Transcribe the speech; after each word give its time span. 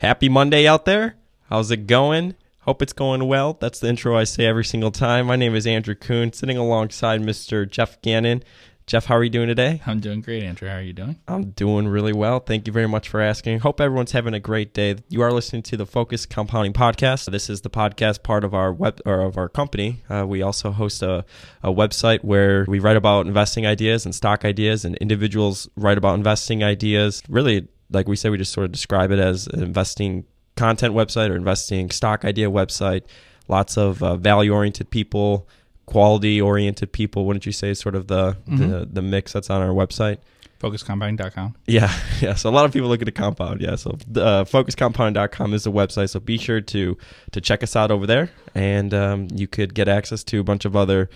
Happy 0.00 0.30
Monday 0.30 0.66
out 0.66 0.86
there. 0.86 1.16
How's 1.50 1.70
it 1.70 1.86
going? 1.86 2.34
Hope 2.60 2.80
it's 2.80 2.94
going 2.94 3.28
well. 3.28 3.58
That's 3.60 3.80
the 3.80 3.88
intro 3.88 4.16
I 4.16 4.24
say 4.24 4.46
every 4.46 4.64
single 4.64 4.90
time. 4.90 5.26
My 5.26 5.36
name 5.36 5.54
is 5.54 5.66
Andrew 5.66 5.94
Kuhn, 5.94 6.32
sitting 6.32 6.56
alongside 6.56 7.20
Mr. 7.20 7.70
Geoff 7.70 8.00
Gannon. 8.00 8.42
Geoff, 8.86 9.04
how 9.04 9.16
are 9.16 9.22
you 9.22 9.28
doing 9.28 9.48
today? 9.48 9.82
I'm 9.86 10.00
doing 10.00 10.22
great, 10.22 10.42
Andrew. 10.42 10.70
How 10.70 10.76
are 10.76 10.80
you 10.80 10.94
doing? 10.94 11.18
I'm 11.28 11.50
doing 11.50 11.86
really 11.86 12.14
well. 12.14 12.40
Thank 12.40 12.66
you 12.66 12.72
very 12.72 12.88
much 12.88 13.10
for 13.10 13.20
asking. 13.20 13.58
Hope 13.58 13.78
everyone's 13.78 14.12
having 14.12 14.32
a 14.32 14.40
great 14.40 14.72
day. 14.72 14.96
You 15.10 15.20
are 15.20 15.32
listening 15.32 15.64
to 15.64 15.76
the 15.76 15.84
Focused 15.84 16.30
Compounding 16.30 16.72
Podcast. 16.72 17.30
This 17.30 17.50
is 17.50 17.60
the 17.60 17.68
podcast 17.68 18.22
part 18.22 18.42
of 18.42 18.54
our 18.54 18.72
web 18.72 19.02
or 19.04 19.20
of 19.20 19.36
our 19.36 19.50
company. 19.50 20.02
Uh, 20.08 20.24
we 20.26 20.40
also 20.40 20.70
host 20.70 21.02
a, 21.02 21.26
a 21.62 21.70
website 21.70 22.24
where 22.24 22.64
we 22.66 22.78
write 22.78 22.96
about 22.96 23.26
investing 23.26 23.66
ideas 23.66 24.06
and 24.06 24.14
stock 24.14 24.46
ideas, 24.46 24.86
and 24.86 24.96
individuals 24.96 25.68
write 25.76 25.98
about 25.98 26.14
investing 26.14 26.64
ideas. 26.64 27.22
Really, 27.28 27.68
like 27.92 28.08
we 28.08 28.16
said, 28.16 28.30
we 28.30 28.38
just 28.38 28.52
sort 28.52 28.64
of 28.66 28.72
describe 28.72 29.10
it 29.10 29.18
as 29.18 29.46
an 29.48 29.62
investing 29.62 30.24
content 30.56 30.94
website 30.94 31.30
or 31.30 31.36
investing 31.36 31.90
stock 31.90 32.24
idea 32.24 32.50
website. 32.50 33.02
Lots 33.48 33.76
of 33.78 34.02
uh, 34.02 34.16
value 34.16 34.52
oriented 34.54 34.90
people 34.90 35.48
quality 35.86 36.40
oriented 36.40 36.92
people 36.92 37.24
wouldn't 37.26 37.44
you 37.44 37.50
say 37.50 37.74
sort 37.74 37.96
of 37.96 38.06
the, 38.06 38.36
Mm-hmm. 38.48 38.56
the 38.70 38.88
the 38.92 39.02
mix 39.02 39.32
that's 39.32 39.50
on 39.50 39.60
our 39.60 39.70
website 39.74 40.18
FocusedCompounding.com. 40.60 41.56
yeah 41.66 41.92
yeah 42.20 42.34
so 42.34 42.48
a 42.48 42.52
lot 42.52 42.64
of 42.64 42.72
people 42.72 42.88
look 42.88 43.02
at 43.02 43.06
the 43.06 43.10
compound 43.12 43.60
yeah 43.60 43.74
so 43.74 43.90
uh, 44.14 44.44
focuscompound.com 44.44 45.52
is 45.52 45.64
the 45.64 45.72
website 45.72 46.10
so 46.10 46.20
be 46.20 46.38
sure 46.38 46.60
to 46.60 46.96
to 47.32 47.40
check 47.40 47.64
us 47.64 47.74
out 47.74 47.90
over 47.90 48.06
there 48.06 48.30
and 48.54 48.94
um, 48.94 49.26
you 49.34 49.48
could 49.48 49.74
get 49.74 49.88
access 49.88 50.22
to 50.24 50.38
a 50.38 50.44
bunch 50.44 50.64
of 50.64 50.76
other 50.76 51.10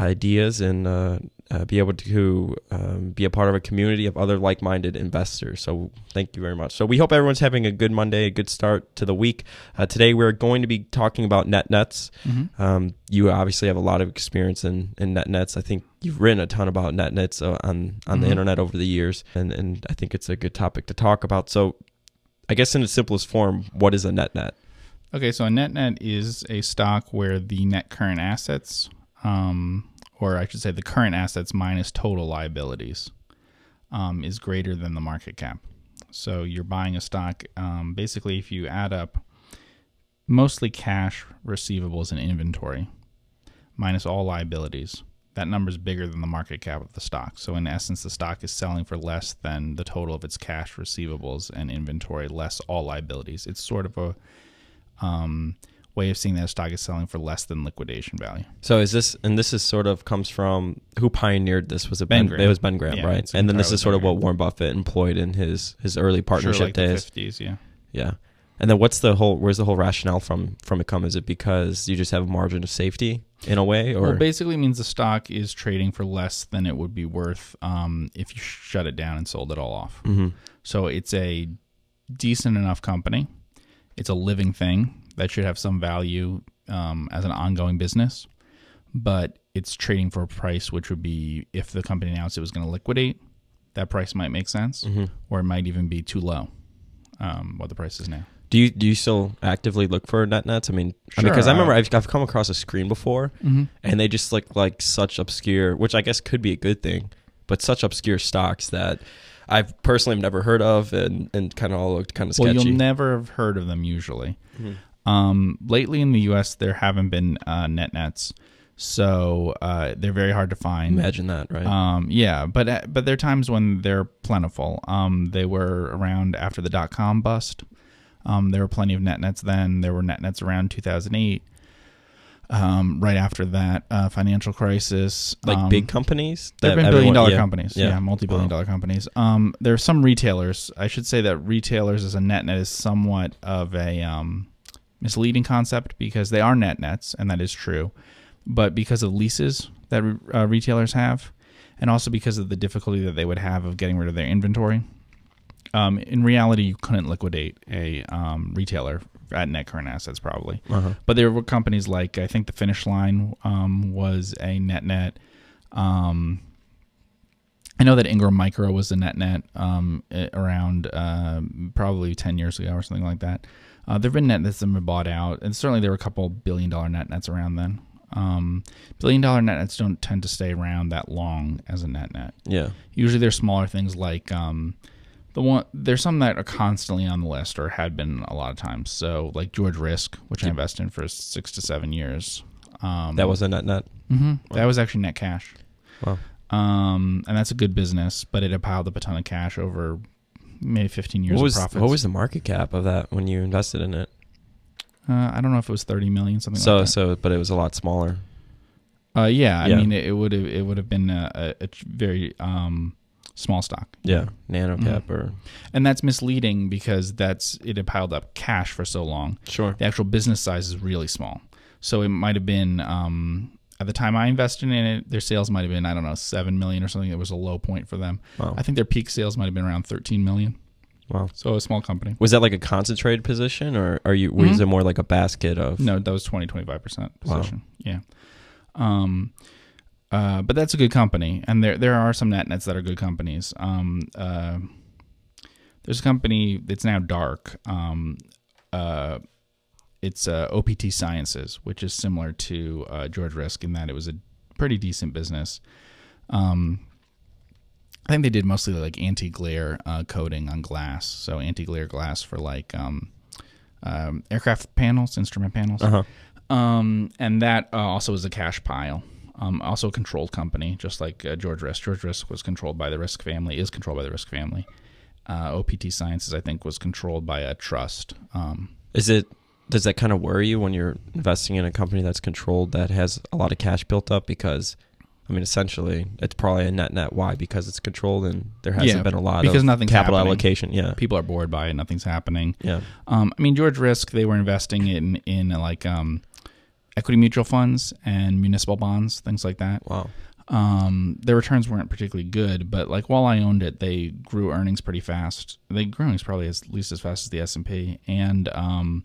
ideas 0.00 0.60
and 0.60 0.86
uh, 0.86 1.18
uh, 1.50 1.64
be 1.64 1.78
able 1.78 1.94
to 1.94 2.54
um, 2.70 3.10
be 3.10 3.24
a 3.24 3.30
part 3.30 3.48
of 3.48 3.54
a 3.54 3.60
community 3.60 4.06
of 4.06 4.16
other 4.16 4.38
like-minded 4.38 4.94
investors 4.96 5.60
so 5.62 5.90
thank 6.12 6.36
you 6.36 6.42
very 6.42 6.54
much 6.54 6.72
so 6.72 6.84
we 6.84 6.98
hope 6.98 7.12
everyone's 7.12 7.40
having 7.40 7.64
a 7.66 7.72
good 7.72 7.90
monday 7.90 8.26
a 8.26 8.30
good 8.30 8.48
start 8.50 8.94
to 8.96 9.04
the 9.06 9.14
week 9.14 9.44
uh, 9.78 9.86
today 9.86 10.12
we're 10.14 10.30
going 10.32 10.60
to 10.62 10.68
be 10.68 10.80
talking 10.80 11.24
about 11.24 11.48
net 11.48 11.68
nets 11.70 12.10
Mm-hmm. 12.24 12.62
um, 12.62 12.94
you 13.10 13.30
obviously 13.30 13.66
have 13.68 13.76
a 13.76 13.80
lot 13.80 14.00
of 14.00 14.08
experience 14.08 14.64
in, 14.64 14.92
in 14.98 15.14
net 15.14 15.28
nets. 15.28 15.56
I 15.56 15.62
think 15.62 15.82
you've 16.02 16.20
written 16.20 16.40
a 16.40 16.46
ton 16.46 16.68
about 16.68 16.94
net 16.94 17.12
nets 17.14 17.40
uh, 17.40 17.56
on 17.64 18.00
on 18.06 18.20
the 18.20 18.26
Mhm. 18.26 18.30
internet 18.32 18.58
over 18.58 18.76
the 18.76 18.84
years, 18.86 19.24
and 19.34 19.50
and 19.50 19.86
I 19.88 19.94
think 19.94 20.14
it's 20.14 20.28
a 20.28 20.36
good 20.36 20.52
topic 20.52 20.84
to 20.88 20.94
talk 20.94 21.24
about. 21.24 21.48
So, 21.48 21.76
I 22.50 22.54
guess 22.54 22.74
in 22.74 22.82
its 22.82 22.92
simplest 22.92 23.26
form, 23.26 23.64
what 23.72 23.94
is 23.94 24.04
a 24.04 24.12
net 24.12 24.34
net? 24.34 24.54
Okay, 25.14 25.32
so 25.32 25.46
a 25.46 25.50
net 25.50 25.72
net 25.72 25.96
is 26.02 26.44
a 26.50 26.60
stock 26.60 27.08
where 27.12 27.38
the 27.40 27.64
net 27.64 27.88
current 27.88 28.20
assets, 28.20 28.90
um, 29.24 29.88
or 30.20 30.36
I 30.36 30.46
should 30.46 30.60
say 30.60 30.70
the 30.70 30.82
current 30.82 31.14
assets 31.14 31.54
minus 31.54 31.90
total 31.90 32.26
liabilities, 32.26 33.10
um, 33.90 34.24
is 34.24 34.38
greater 34.38 34.74
than 34.74 34.94
the 34.94 35.00
market 35.00 35.36
cap. 35.36 35.58
So 36.10 36.42
you're 36.42 36.64
buying 36.64 36.96
a 36.96 37.00
stock. 37.00 37.44
Um, 37.56 37.94
basically, 37.94 38.38
if 38.38 38.50
you 38.50 38.66
add 38.66 38.92
up 38.92 39.24
mostly 40.26 40.70
cash, 40.70 41.24
receivables, 41.46 42.10
and 42.10 42.20
inventory, 42.20 42.88
minus 43.76 44.06
all 44.06 44.24
liabilities, 44.24 45.02
that 45.34 45.48
number 45.48 45.70
is 45.70 45.78
bigger 45.78 46.06
than 46.06 46.20
the 46.20 46.26
market 46.26 46.60
cap 46.60 46.80
of 46.80 46.92
the 46.94 47.00
stock. 47.00 47.38
So 47.38 47.54
in 47.54 47.66
essence, 47.66 48.02
the 48.02 48.10
stock 48.10 48.42
is 48.42 48.50
selling 48.50 48.84
for 48.84 48.96
less 48.96 49.34
than 49.34 49.76
the 49.76 49.84
total 49.84 50.14
of 50.14 50.24
its 50.24 50.36
cash, 50.36 50.74
receivables, 50.76 51.50
and 51.50 51.70
inventory, 51.70 52.26
less 52.28 52.60
all 52.66 52.84
liabilities. 52.84 53.46
It's 53.46 53.62
sort 53.62 53.86
of 53.86 53.96
a 53.96 54.16
um, 55.00 55.56
way 55.98 56.10
of 56.10 56.16
seeing 56.16 56.34
that 56.36 56.44
a 56.44 56.48
stock 56.48 56.70
is 56.72 56.80
selling 56.80 57.06
for 57.06 57.18
less 57.18 57.44
than 57.44 57.64
liquidation 57.64 58.16
value. 58.18 58.44
So 58.62 58.78
is 58.78 58.92
this 58.92 59.16
and 59.24 59.38
this 59.38 59.52
is 59.52 59.62
sort 59.62 59.86
of 59.86 60.04
comes 60.04 60.28
from 60.28 60.80
who 61.00 61.10
pioneered 61.10 61.68
this? 61.68 61.90
Was 61.90 62.00
it 62.00 62.08
Ben 62.08 62.20
Ben? 62.20 62.26
Graham. 62.28 62.40
It 62.40 62.48
was 62.48 62.58
Ben 62.58 62.78
Graham, 62.78 62.98
Yeah, 62.98 63.06
right? 63.06 63.34
And 63.34 63.48
then 63.48 63.56
this 63.56 63.72
is 63.72 63.80
sort 63.80 63.94
of 63.94 64.02
what 64.02 64.16
Warren 64.18 64.36
Buffett 64.36 64.74
employed 64.74 65.16
in 65.16 65.34
his 65.34 65.76
his 65.82 65.96
early 65.98 66.22
partnership 66.22 66.56
sure, 66.56 66.66
like 66.68 66.74
days. 66.74 67.04
the 67.10 67.26
50s, 67.26 67.40
yeah. 67.40 67.56
Yeah. 67.92 68.12
And 68.60 68.68
then 68.68 68.78
what's 68.78 68.98
the 69.00 69.14
whole 69.16 69.36
where's 69.38 69.56
the 69.58 69.64
whole 69.64 69.76
rationale 69.76 70.20
from 70.20 70.56
from 70.62 70.80
it 70.80 70.86
come? 70.86 71.04
Is 71.04 71.14
it 71.16 71.26
because 71.26 71.88
you 71.88 71.96
just 71.96 72.10
have 72.10 72.24
a 72.24 72.26
margin 72.26 72.62
of 72.64 72.70
safety 72.70 73.22
in 73.46 73.56
a 73.58 73.64
way 73.64 73.94
or 73.94 74.02
Well, 74.02 74.16
basically 74.16 74.56
means 74.56 74.78
the 74.78 74.84
stock 74.84 75.30
is 75.30 75.52
trading 75.52 75.92
for 75.92 76.04
less 76.04 76.44
than 76.44 76.66
it 76.66 76.76
would 76.76 76.92
be 76.94 77.04
worth 77.04 77.54
um, 77.62 78.08
if 78.14 78.34
you 78.34 78.40
shut 78.40 78.86
it 78.86 78.96
down 78.96 79.16
and 79.16 79.28
sold 79.28 79.52
it 79.52 79.58
all 79.58 79.72
off. 79.72 80.02
Mhm. 80.04 80.32
So 80.64 80.86
it's 80.88 81.14
a 81.14 81.48
decent 82.16 82.56
enough 82.56 82.82
company. 82.82 83.28
It's 83.96 84.08
a 84.08 84.14
living 84.14 84.52
thing 84.52 84.94
that 85.18 85.30
should 85.30 85.44
have 85.44 85.58
some 85.58 85.78
value 85.80 86.40
um, 86.68 87.08
as 87.12 87.24
an 87.24 87.30
ongoing 87.30 87.78
business, 87.78 88.26
but 88.94 89.38
it's 89.54 89.74
trading 89.74 90.10
for 90.10 90.22
a 90.22 90.26
price 90.26 90.72
which 90.72 90.90
would 90.90 91.02
be 91.02 91.46
if 91.52 91.70
the 91.70 91.82
company 91.82 92.12
announced 92.12 92.36
it 92.36 92.40
was 92.40 92.50
going 92.50 92.64
to 92.66 92.70
liquidate, 92.70 93.20
that 93.74 93.90
price 93.90 94.14
might 94.14 94.28
make 94.30 94.48
sense, 94.48 94.84
Mhm. 94.84 95.10
or 95.30 95.40
it 95.40 95.44
might 95.44 95.66
even 95.66 95.88
be 95.88 96.02
too 96.02 96.20
low. 96.20 96.48
Um, 97.20 97.54
what 97.58 97.68
the 97.68 97.74
price 97.74 98.00
is 98.00 98.08
now. 98.08 98.24
Do 98.50 98.58
you 98.58 98.70
do 98.70 98.86
you 98.86 98.94
still 98.94 99.36
actively 99.42 99.86
look 99.86 100.06
for 100.06 100.24
net 100.24 100.46
nets? 100.46 100.70
I 100.70 100.72
mean, 100.72 100.94
Sure, 101.10 101.24
because 101.28 101.46
I, 101.46 101.50
uh, 101.50 101.54
remember 101.54 101.72
I've, 101.74 101.92
I've 101.92 102.08
come 102.08 102.22
across 102.22 102.48
a 102.48 102.54
screen 102.54 102.88
before, 102.88 103.32
Mm-hmm. 103.44 103.64
and 103.82 104.00
they 104.00 104.08
just 104.08 104.32
look 104.32 104.54
like 104.56 104.80
such 104.80 105.18
obscure, 105.18 105.76
which 105.76 105.94
I 105.94 106.00
guess 106.00 106.20
could 106.20 106.40
be 106.40 106.52
a 106.52 106.56
good 106.56 106.82
thing, 106.82 107.10
but 107.46 107.60
such 107.60 107.82
obscure 107.82 108.18
stocks 108.18 108.70
that 108.70 109.02
I've 109.50 109.80
personally 109.82 110.16
have 110.16 110.22
never 110.22 110.42
heard 110.42 110.62
of, 110.62 110.92
and 110.92 111.28
and 111.34 111.54
kind 111.56 111.72
of 111.74 111.80
all 111.80 111.96
looked 111.96 112.14
kind 112.14 112.30
of 112.30 112.38
Well, 112.38 112.52
sketchy. 112.54 112.68
you'll 112.68 112.78
never 112.78 113.16
have 113.18 113.30
heard 113.30 113.58
of 113.58 113.66
them 113.66 113.82
usually. 113.84 114.38
Mhm. 114.60 114.76
Um, 115.06 115.58
lately 115.66 116.00
in 116.00 116.12
the 116.12 116.20
U.S., 116.20 116.54
there 116.54 116.74
haven't 116.74 117.08
been 117.08 117.38
uh, 117.46 117.66
net 117.66 117.94
nets, 117.94 118.32
so 118.76 119.54
uh, 119.62 119.94
they're 119.96 120.12
very 120.12 120.32
hard 120.32 120.50
to 120.50 120.56
find. 120.56 120.98
Imagine 120.98 121.26
that, 121.28 121.50
right? 121.50 121.64
Um, 121.66 122.06
yeah, 122.10 122.46
but 122.46 122.68
uh, 122.68 122.82
but 122.88 123.06
there 123.06 123.14
are 123.14 123.16
times 123.18 123.50
when 123.50 123.80
they're 123.82 124.04
plentiful. 124.04 124.80
Um, 124.86 125.30
they 125.32 125.44
were 125.46 125.90
around 125.96 126.36
after 126.36 126.60
the 126.60 126.68
dot 126.70 126.90
com 126.90 127.22
bust. 127.22 127.64
Um, 128.26 128.50
there 128.50 128.60
were 128.60 128.68
plenty 128.68 128.92
of 128.94 129.00
net 129.00 129.20
nets 129.20 129.40
then. 129.40 129.80
There 129.80 129.94
were 129.94 130.02
net 130.02 130.20
nets 130.20 130.42
around 130.42 130.70
2008. 130.70 131.42
Um, 132.50 132.98
right 133.00 133.16
after 133.16 133.44
that 133.44 133.84
uh, 133.90 134.08
financial 134.08 134.54
crisis, 134.54 135.36
like 135.44 135.58
um, 135.58 135.68
big 135.68 135.86
companies. 135.86 136.54
They've 136.62 136.70
been 136.70 136.86
everyone- 136.86 136.92
billion 136.92 137.14
dollar 137.14 137.30
yeah. 137.30 137.36
companies. 137.36 137.76
Yeah. 137.76 137.88
Yeah, 137.88 137.98
multi 138.00 138.26
billion 138.26 138.46
Wow. 138.46 138.56
dollar 138.56 138.64
companies. 138.64 139.06
Um, 139.16 139.54
there 139.60 139.74
are 139.74 139.78
some 139.78 140.02
retailers. 140.02 140.70
I 140.76 140.86
should 140.86 141.04
say 141.06 141.20
that 141.22 141.36
retailers 141.38 142.04
as 142.04 142.14
a 142.14 142.20
net 142.22 142.46
net 142.46 142.56
is 142.56 142.70
somewhat 142.70 143.36
of 143.42 143.74
a 143.74 144.02
um, 144.02 144.46
misleading 145.00 145.44
concept 145.44 145.96
because 145.98 146.30
they 146.30 146.40
are 146.40 146.54
net 146.54 146.78
nets, 146.78 147.14
and 147.18 147.30
that 147.30 147.40
is 147.40 147.52
true. 147.52 147.92
But 148.46 148.74
because 148.74 149.02
of 149.02 149.12
leases 149.12 149.68
that 149.90 150.02
uh, 150.34 150.46
retailers 150.46 150.92
have, 150.92 151.32
and 151.80 151.90
also 151.90 152.10
because 152.10 152.38
of 152.38 152.48
the 152.48 152.56
difficulty 152.56 153.04
that 153.04 153.12
they 153.12 153.24
would 153.24 153.38
have 153.38 153.64
of 153.64 153.76
getting 153.76 153.98
rid 153.98 154.08
of 154.08 154.14
their 154.14 154.26
inventory, 154.26 154.82
um, 155.74 155.98
in 155.98 156.22
reality, 156.22 156.62
you 156.62 156.76
couldn't 156.76 157.08
liquidate 157.08 157.58
a 157.70 158.02
um, 158.04 158.52
retailer 158.54 159.00
at 159.32 159.48
net 159.48 159.66
current 159.66 159.88
assets 159.88 160.18
probably. 160.18 160.62
Uh-huh. 160.70 160.94
But 161.06 161.16
there 161.16 161.30
were 161.30 161.42
companies 161.42 161.88
like 161.88 162.18
I 162.18 162.26
think 162.26 162.46
the 162.46 162.52
Finish 162.52 162.86
Line 162.86 163.34
um, 163.44 163.92
was 163.92 164.34
a 164.40 164.58
net 164.58 164.84
net. 164.84 165.18
Um, 165.72 166.40
I 167.78 167.84
know 167.84 167.94
that 167.94 168.06
Ingram 168.06 168.34
Micro 168.34 168.72
was 168.72 168.90
a 168.90 168.96
net 168.96 169.16
net 169.16 169.42
um, 169.54 170.02
around 170.32 170.88
um 170.92 171.72
probably 171.74 172.14
ten 172.14 172.38
years 172.38 172.58
ago 172.58 172.72
or 172.72 172.82
something 172.82 173.04
like 173.04 173.20
that. 173.20 173.46
Uh, 173.88 173.96
there've 173.98 174.12
been 174.12 174.26
net 174.26 174.40
nets 174.42 174.58
that 174.60 174.66
have 174.66 174.74
been 174.74 174.84
bought 174.84 175.08
out, 175.08 175.40
and 175.42 175.56
certainly 175.56 175.80
there 175.80 175.90
were 175.90 175.94
a 175.96 175.98
couple 175.98 176.28
billion 176.28 176.68
dollar 176.70 176.88
net 176.88 177.08
nets 177.08 177.28
around 177.28 177.56
then. 177.56 177.80
Um, 178.12 178.62
billion 179.00 179.20
dollar 179.22 179.40
net 179.42 179.58
nets 179.58 179.76
don't 179.76 180.00
tend 180.00 180.22
to 180.22 180.28
stay 180.28 180.52
around 180.52 180.90
that 180.90 181.08
long 181.10 181.60
as 181.68 181.82
a 181.82 181.88
net 181.88 182.12
net. 182.12 182.34
Yeah. 182.44 182.70
Usually 182.94 183.18
they're 183.18 183.30
smaller 183.30 183.66
things 183.66 183.96
like 183.96 184.30
um, 184.30 184.74
the 185.32 185.40
one. 185.42 185.64
There's 185.72 186.02
some 186.02 186.18
that 186.18 186.36
are 186.38 186.44
constantly 186.44 187.06
on 187.06 187.22
the 187.22 187.28
list 187.28 187.58
or 187.58 187.70
had 187.70 187.96
been 187.96 188.24
a 188.28 188.34
lot 188.34 188.50
of 188.50 188.56
times. 188.56 188.90
So, 188.90 189.32
like 189.34 189.52
George 189.52 189.76
Risk, 189.78 190.16
which 190.28 190.44
I 190.44 190.48
invested 190.50 190.82
in 190.82 190.90
for 190.90 191.08
six 191.08 191.50
to 191.52 191.62
seven 191.62 191.92
years. 191.92 192.44
Um, 192.82 193.16
That 193.16 193.26
was 193.28 193.40
a 193.42 193.48
net 193.48 193.64
net. 193.64 193.86
hmm 194.08 194.34
that 194.52 194.64
was 194.66 194.78
actually 194.78 195.00
net 195.00 195.14
cash. 195.14 195.54
Wow. 196.04 196.18
Um, 196.50 197.24
and 197.26 197.36
that's 197.36 197.50
a 197.50 197.54
good 197.54 197.74
business, 197.74 198.24
but 198.24 198.42
it 198.42 198.50
had 198.52 198.62
piled 198.62 198.88
up 198.88 198.96
a 198.96 199.00
ton 199.00 199.16
of 199.18 199.24
cash 199.24 199.58
over 199.58 199.98
maybe 200.60 200.88
15 200.88 201.24
years 201.24 201.36
What 201.36 201.42
was 201.42 201.56
of 201.56 201.60
profits. 201.62 201.80
what 201.80 201.90
was 201.90 202.02
the 202.02 202.08
market 202.08 202.44
cap 202.44 202.72
of 202.74 202.84
that 202.84 203.10
when 203.12 203.26
you 203.26 203.42
invested 203.42 203.80
in 203.80 203.94
it? 203.94 204.08
uh, 205.08 205.30
I 205.34 205.40
don't 205.40 205.52
know 205.52 205.58
if 205.58 205.68
it 205.68 205.72
was 205.72 205.84
30 205.84 206.10
million, 206.10 206.40
something 206.40 206.60
So 206.60 206.76
like 206.76 206.86
that. 206.86 206.92
so, 206.92 207.16
but 207.16 207.32
it 207.32 207.38
was 207.38 207.50
a 207.50 207.54
lot 207.54 207.74
smaller. 207.74 208.18
Uh, 209.16 209.24
yeah, 209.24 209.62
I 209.62 209.66
Yeah. 209.68 209.76
mean, 209.76 209.90
it, 209.92 210.12
would 210.16 210.32
have 210.32 210.46
it 210.46 210.64
would 210.66 210.76
have 210.76 210.88
been 210.88 211.08
a, 211.10 211.30
a, 211.60 211.64
a 211.64 211.68
very 211.86 212.34
um, 212.38 212.94
small 213.34 213.62
stock. 213.62 213.88
Yeah, 214.02 214.26
nano 214.48 214.76
Mhm. 214.76 215.10
or 215.10 215.32
and 215.72 215.84
that's 215.86 216.02
misleading 216.02 216.68
because 216.68 217.14
that's 217.14 217.58
it 217.64 217.76
had 217.78 217.86
piled 217.86 218.12
up 218.12 218.34
cash 218.34 218.70
for 218.70 218.84
so 218.84 219.02
long. 219.04 219.38
sure. 219.48 219.74
The 219.78 219.84
actual 219.86 220.04
business 220.04 220.40
size 220.40 220.68
is 220.68 220.76
really 220.76 221.08
small, 221.08 221.40
so 221.80 222.02
it 222.02 222.08
might 222.10 222.36
have 222.36 222.46
been 222.46 222.80
um, 222.80 223.57
at 223.80 223.86
the 223.86 223.92
time 223.92 224.16
I 224.16 224.26
invested 224.26 224.66
in 224.70 224.72
it, 224.72 225.10
their 225.10 225.20
sales 225.20 225.50
might 225.50 225.62
have 225.62 225.70
been 225.70 225.86
I 225.86 225.94
don't 225.94 226.02
know 226.04 226.14
seven 226.14 226.58
million 226.58 226.82
or 226.82 226.88
something. 226.88 227.10
It 227.10 227.18
was 227.18 227.30
a 227.30 227.36
low 227.36 227.58
point 227.58 227.88
for 227.88 227.96
them. 227.96 228.20
Wow. 228.38 228.54
I 228.56 228.62
think 228.62 228.76
their 228.76 228.84
peak 228.84 229.08
sales 229.10 229.36
might 229.36 229.44
have 229.44 229.54
been 229.54 229.64
around 229.64 229.86
thirteen 229.86 230.24
million. 230.24 230.56
Wow. 231.08 231.28
So 231.32 231.54
a 231.54 231.60
small 231.60 231.80
company. 231.80 232.16
Was 232.18 232.32
that 232.32 232.40
like 232.40 232.52
a 232.52 232.58
concentrated 232.58 233.24
position, 233.24 233.76
or 233.76 234.00
are 234.04 234.14
you? 234.14 234.32
Was 234.32 234.58
Mhm. 234.58 234.60
it 234.60 234.66
more 234.66 234.82
like 234.82 234.98
a 234.98 235.02
basket 235.04 235.56
of? 235.58 235.78
No, 235.80 235.98
that 235.98 236.10
was 236.10 236.22
20, 236.24 236.46
25 236.46 236.82
percent 236.82 237.12
Wow. 237.24 237.36
position. 237.36 237.62
Yeah. 237.78 238.00
Um, 238.74 239.32
uh, 240.12 240.42
but 240.42 240.54
that's 240.56 240.74
a 240.74 240.76
good 240.76 240.90
company, 240.90 241.42
and 241.46 241.62
there 241.64 241.78
there 241.78 241.94
are 241.94 242.12
some 242.12 242.28
net 242.30 242.46
nets 242.48 242.64
that 242.66 242.76
are 242.76 242.82
good 242.82 242.98
companies. 242.98 243.54
Um, 243.58 244.02
uh, 244.16 244.58
There's 245.84 246.00
a 246.00 246.02
company 246.02 246.58
that's 246.62 246.84
now 246.84 246.98
dark. 246.98 247.58
Um, 247.66 248.18
uh, 248.74 249.20
it's 250.02 250.28
uh, 250.28 250.48
OPT 250.52 250.92
Sciences, 250.92 251.58
which 251.64 251.82
is 251.82 251.92
similar 251.92 252.32
to 252.32 252.86
uh, 252.88 253.08
George 253.08 253.34
Risk 253.34 253.64
in 253.64 253.72
that 253.72 253.88
it 253.90 253.94
was 253.94 254.08
a 254.08 254.14
pretty 254.58 254.78
decent 254.78 255.12
business. 255.12 255.60
Um, 256.30 256.80
I 258.06 258.12
think 258.12 258.22
they 258.22 258.30
did 258.30 258.44
mostly 258.44 258.72
like 258.74 259.00
anti-glare 259.00 259.78
uh, 259.84 260.04
coating 260.04 260.48
on 260.48 260.62
glass, 260.62 261.04
so 261.06 261.40
anti-glare 261.40 261.86
glass 261.86 262.22
for 262.22 262.38
like 262.38 262.74
um, 262.74 263.10
um, 263.82 264.24
aircraft 264.30 264.74
panels, 264.76 265.18
instrument 265.18 265.52
panels, 265.54 265.82
Uh 265.82 266.02
huh. 266.50 266.54
um, 266.54 267.10
and 267.18 267.42
that 267.42 267.68
uh, 267.72 267.76
also 267.78 268.12
was 268.12 268.24
a 268.24 268.30
cash 268.30 268.62
pile. 268.64 269.02
Um, 269.40 269.62
also 269.62 269.86
a 269.86 269.92
controlled 269.92 270.32
company, 270.32 270.74
just 270.80 271.00
like 271.00 271.24
uh, 271.24 271.36
George 271.36 271.62
Risk. 271.62 271.84
George 271.84 272.02
Risk 272.02 272.28
was 272.28 272.42
controlled 272.42 272.76
by 272.76 272.90
the 272.90 272.98
Risk 272.98 273.22
family, 273.22 273.58
is 273.58 273.70
controlled 273.70 273.96
by 273.98 274.02
the 274.02 274.10
Risk 274.10 274.28
family. 274.28 274.66
Uh, 275.28 275.56
OPT 275.58 275.92
Sciences, 275.92 276.34
I 276.34 276.40
think, 276.40 276.64
was 276.64 276.76
controlled 276.76 277.24
by 277.24 277.40
a 277.40 277.54
trust. 277.54 278.14
Um, 278.34 278.70
Is 278.94 279.08
it? 279.08 279.26
Does 279.70 279.84
that 279.84 279.94
kind 279.94 280.12
of 280.12 280.20
worry 280.20 280.48
you 280.48 280.58
when 280.58 280.72
you're 280.72 280.96
investing 281.14 281.56
in 281.56 281.64
a 281.64 281.70
company 281.70 282.02
that's 282.02 282.20
controlled 282.20 282.72
that 282.72 282.90
has 282.90 283.20
a 283.32 283.36
lot 283.36 283.52
of 283.52 283.58
cash 283.58 283.84
built 283.84 284.10
up? 284.10 284.26
Because, 284.26 284.76
I 285.28 285.32
mean, 285.34 285.42
essentially, 285.42 286.06
it's 286.20 286.34
probably 286.34 286.66
a 286.66 286.70
net 286.70 286.92
net. 286.92 287.12
Why? 287.12 287.34
Because 287.34 287.68
it's 287.68 287.78
controlled 287.80 288.24
and 288.24 288.52
there 288.62 288.72
hasn't 288.72 288.90
Yeah, 288.96 289.02
been 289.02 289.14
a 289.14 289.20
lot 289.20 289.42
because 289.42 289.56
of 289.58 289.64
nothing's 289.64 289.90
capital 289.90 290.16
happening. 290.16 290.30
allocation. 290.30 290.72
Yeah. 290.72 290.94
people 290.94 291.18
are 291.18 291.22
bored 291.22 291.50
by 291.50 291.68
it; 291.68 291.74
nothing's 291.74 292.04
happening. 292.04 292.56
Yeah. 292.62 292.80
Um, 293.06 293.32
I 293.38 293.42
mean, 293.42 293.54
George 293.56 293.76
Risk, 293.78 294.10
they 294.12 294.24
were 294.24 294.36
investing 294.36 294.86
in 294.86 295.16
in 295.26 295.50
like 295.50 295.84
um, 295.84 296.22
equity 296.96 297.18
mutual 297.18 297.44
funds 297.44 297.92
and 298.04 298.40
municipal 298.40 298.76
bonds, 298.76 299.20
things 299.20 299.44
like 299.44 299.58
that. 299.58 299.86
Wow. 299.86 300.08
Um, 300.50 301.18
their 301.20 301.36
returns 301.36 301.68
weren't 301.68 301.90
particularly 301.90 302.26
good, 302.28 302.70
but 302.70 302.88
like 302.88 303.10
while 303.10 303.26
I 303.26 303.38
owned 303.40 303.62
it, 303.62 303.80
they 303.80 304.06
grew 304.08 304.50
earnings 304.50 304.80
pretty 304.80 305.00
fast. 305.00 305.58
They 305.68 305.84
grew 305.84 306.06
earnings 306.06 306.22
probably 306.22 306.48
as, 306.48 306.62
at 306.62 306.72
least 306.72 306.90
as 306.90 307.02
fast 307.02 307.26
as 307.26 307.30
the 307.30 307.40
S 307.40 307.54
and 307.54 307.66
P, 307.66 307.98
and 308.06 308.48
um, 308.54 309.04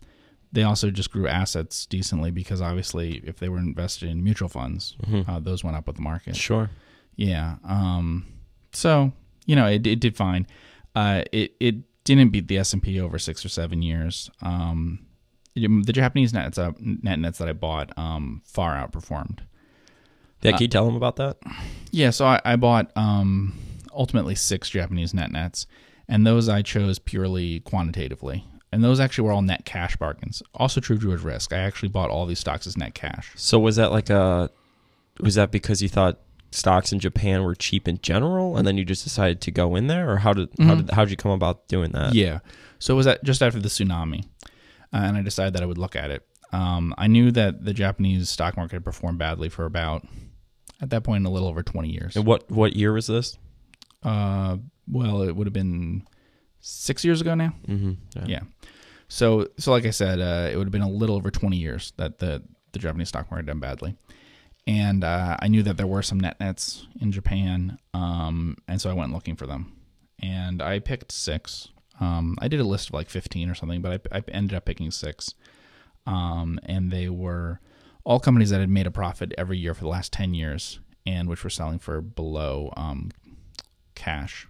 they 0.53 0.63
also 0.63 0.89
just 0.91 1.11
grew 1.11 1.27
assets 1.27 1.85
decently 1.85 2.31
because 2.31 2.61
obviously, 2.61 3.17
if 3.25 3.39
they 3.39 3.49
were 3.49 3.57
invested 3.57 4.07
in 4.09 4.23
mutual 4.23 4.47
funds, 4.49 4.95
Mhm. 5.05 5.27
uh, 5.27 5.39
those 5.39 5.63
went 5.63 5.75
up 5.75 5.87
with 5.87 5.97
the 5.97 6.01
market. 6.01 6.35
Sure. 6.37 6.69
Yeah. 7.17 7.55
Um, 7.65 8.25
so 8.71 9.11
you 9.45 9.55
know, 9.57 9.67
it, 9.67 9.85
it 9.85 9.99
did 9.99 10.15
fine. 10.15 10.47
Uh, 10.95 11.23
it 11.31 11.53
it 11.59 11.75
didn't 12.05 12.29
beat 12.29 12.47
the 12.47 12.57
S 12.59 12.71
and 12.73 12.81
P 12.81 12.99
over 12.99 13.17
six 13.19 13.43
or 13.45 13.49
seven 13.49 13.81
years. 13.81 14.29
Um, 14.41 14.99
the 15.55 15.93
Japanese 15.93 16.33
nets 16.33 16.57
uh, 16.57 16.71
net 16.79 17.19
nets 17.19 17.37
that 17.39 17.47
I 17.49 17.53
bought 17.53 17.95
um, 17.97 18.41
far 18.45 18.75
outperformed. 18.75 19.39
Yeah. 20.41 20.51
Uh, 20.51 20.57
Can 20.57 20.61
you 20.63 20.67
tell 20.67 20.85
them 20.85 20.95
about 20.95 21.15
that? 21.17 21.37
Yeah, 21.91 22.09
so 22.09 22.25
I, 22.25 22.41
I 22.43 22.55
bought 22.57 22.91
um, 22.95 23.53
ultimately 23.93 24.35
six 24.35 24.69
Japanese 24.69 25.13
net 25.13 25.31
nets, 25.31 25.67
and 26.07 26.25
those 26.27 26.49
I 26.49 26.61
chose 26.63 26.99
purely 26.99 27.59
quantitatively. 27.61 28.43
And 28.73 28.83
those 28.83 28.99
actually 28.99 29.25
were 29.25 29.31
all 29.33 29.41
net 29.41 29.65
cash 29.65 29.95
bargains. 29.97 30.41
Also 30.55 30.81
true 30.81 30.97
George 30.97 31.21
Risk. 31.21 31.53
I 31.53 31.57
actually 31.57 31.89
bought 31.89 32.09
all 32.09 32.25
these 32.25 32.39
stocks 32.39 32.65
as 32.67 32.75
net 32.75 32.93
cash. 32.95 33.31
So 33.35 33.59
was 33.59 33.75
that 33.77 33.91
like 33.91 34.09
a? 34.09 34.49
Was 35.19 35.35
that 35.35 35.51
because 35.51 35.81
you 35.81 35.89
thought 35.89 36.19
stocks 36.51 36.91
in 36.91 36.99
Japan 36.99 37.43
were 37.43 37.55
cheap 37.55 37.87
in 37.87 37.99
general, 38.01 38.57
and 38.57 38.65
then 38.67 38.77
you 38.77 38.83
just 38.85 39.03
decided 39.03 39.41
to 39.41 39.51
go 39.51 39.75
in 39.75 39.87
there, 39.87 40.09
or 40.09 40.17
how 40.17 40.33
did 40.33 40.49
how 40.59 40.73
Mhm. 40.75 40.77
did 40.87 40.89
how 40.91 41.03
did 41.05 41.11
you 41.11 41.17
come 41.17 41.31
about 41.31 41.67
doing 41.67 41.91
that? 41.91 42.13
Yeah. 42.15 42.39
So 42.79 42.93
it 42.95 42.97
was 42.97 43.05
that 43.05 43.23
just 43.23 43.41
after 43.43 43.59
the 43.59 43.69
tsunami, 43.69 44.25
uh, 44.91 44.97
and 44.97 45.17
I 45.17 45.21
decided 45.21 45.53
that 45.53 45.61
I 45.63 45.65
would 45.65 45.77
look 45.77 45.95
at 45.95 46.09
it. 46.11 46.25
Um, 46.51 46.93
I 46.97 47.07
knew 47.07 47.31
that 47.31 47.63
the 47.65 47.73
Japanese 47.73 48.29
stock 48.29 48.57
market 48.57 48.73
had 48.75 48.83
performed 48.85 49.17
badly 49.17 49.49
for 49.49 49.65
about, 49.65 50.05
at 50.81 50.89
that 50.91 51.03
point, 51.03 51.25
a 51.25 51.29
little 51.29 51.47
over 51.47 51.63
20 51.63 51.89
years. 51.89 52.15
And 52.15 52.25
what 52.25 52.49
what 52.51 52.75
year 52.75 52.91
was 52.93 53.07
this? 53.07 53.37
Uh, 54.03 54.57
well, 54.87 55.21
it 55.21 55.35
would 55.35 55.47
have 55.47 55.53
been 55.53 56.03
six 56.63 57.03
years 57.03 57.21
ago 57.21 57.35
now. 57.35 57.53
Mm-hmm. 57.67 58.25
Yeah. 58.25 58.41
So, 59.07 59.47
so 59.59 59.71
like 59.71 59.85
I 59.85 59.91
said, 59.91 60.19
uh, 60.19 60.49
it 60.51 60.57
would 60.57 60.65
have 60.65 60.71
been 60.71 60.81
a 60.81 60.89
little 60.89 61.15
over 61.15 61.29
20 61.29 61.57
years 61.57 61.93
that 61.97 62.17
the 62.17 62.41
the 62.71 62.79
Japanese 62.79 63.09
stock 63.09 63.29
market 63.29 63.45
done 63.45 63.59
badly, 63.59 63.95
and 64.65 65.03
uh, 65.03 65.37
I 65.39 65.47
knew 65.47 65.61
that 65.61 65.77
there 65.77 65.85
were 65.85 66.01
some 66.01 66.19
net 66.19 66.39
nets 66.39 66.87
in 66.99 67.11
Japan, 67.11 67.77
um, 67.93 68.57
and 68.67 68.81
so 68.81 68.89
I 68.89 68.93
went 68.93 69.13
looking 69.13 69.35
for 69.35 69.45
them, 69.45 69.73
and 70.19 70.59
I 70.59 70.79
picked 70.79 71.11
six. 71.11 71.69
Um, 71.99 72.35
I 72.39 72.47
did 72.47 72.59
a 72.59 72.63
list 72.63 72.89
of 72.89 72.95
like 72.95 73.11
15 73.11 73.47
or 73.47 73.53
something, 73.53 73.83
but 73.83 74.07
I, 74.11 74.17
I 74.17 74.23
ended 74.29 74.57
up 74.57 74.65
picking 74.65 74.89
six, 74.89 75.35
um, 76.07 76.59
and 76.63 76.89
they 76.89 77.09
were 77.09 77.59
all 78.03 78.19
companies 78.19 78.49
that 78.49 78.59
had 78.59 78.69
made 78.69 78.87
a 78.87 78.91
profit 78.91 79.31
every 79.37 79.59
year 79.59 79.75
for 79.75 79.81
the 79.81 79.89
last 79.89 80.11
10 80.11 80.33
years, 80.33 80.79
and 81.05 81.29
which 81.29 81.43
were 81.43 81.51
selling 81.51 81.77
for 81.77 82.01
below 82.01 82.73
um, 82.75 83.11
cash. 83.93 84.47